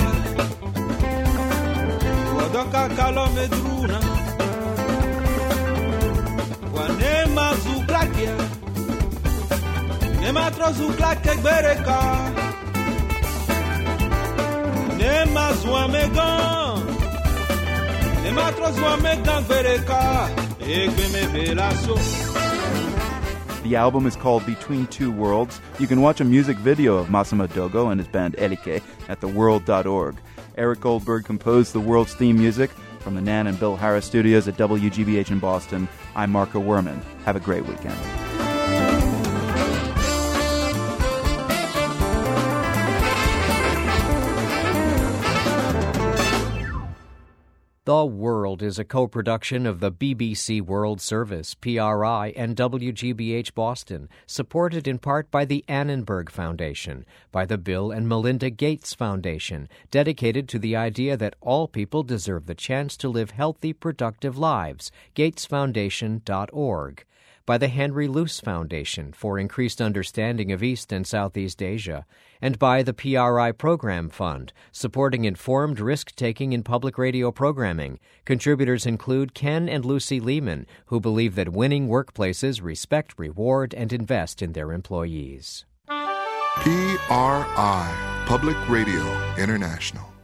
[2.37, 4.01] Wadoka kalomedruna
[6.75, 8.35] Wanema zuklakia
[10.21, 11.99] Nema tro zuklake gbereka
[14.99, 16.83] Nema zuamegan
[18.25, 20.29] Nema tro zuamegan gbereka
[20.61, 21.99] Egbe me belaso
[23.69, 25.61] The album is called Between Two Worlds.
[25.79, 30.17] You can watch a music video of Massimo Dogo and his band Elike at theworld.org.
[30.57, 34.57] Eric Goldberg composed the world's theme music from the Nan and Bill Harris studios at
[34.57, 35.87] WGBH in Boston.
[36.17, 37.03] I'm Marco Werman.
[37.27, 38.28] Have a great weekend.
[47.89, 54.11] The World is a co production of the BBC World Service, PRI, and WGBH Boston,
[54.27, 60.51] supported in part by the Annenberg Foundation, by the Bill and Melinda Gates Foundation, dedicated
[60.51, 67.07] to the idea that all people deserve the chance to live healthy, productive lives, gatesfoundation.org
[67.49, 72.05] by the Henry Luce Foundation for increased understanding of East and Southeast Asia,
[72.43, 78.01] and by the PRI Program Fund, supporting informed risk taking in public radio programming.
[78.27, 84.43] Contributors include Ken and Lucy Lehman, who believe that winning workplaces respect, reward, and invest
[84.43, 85.65] in their employees.
[85.87, 87.05] PRI,
[88.27, 90.18] Public Radio International.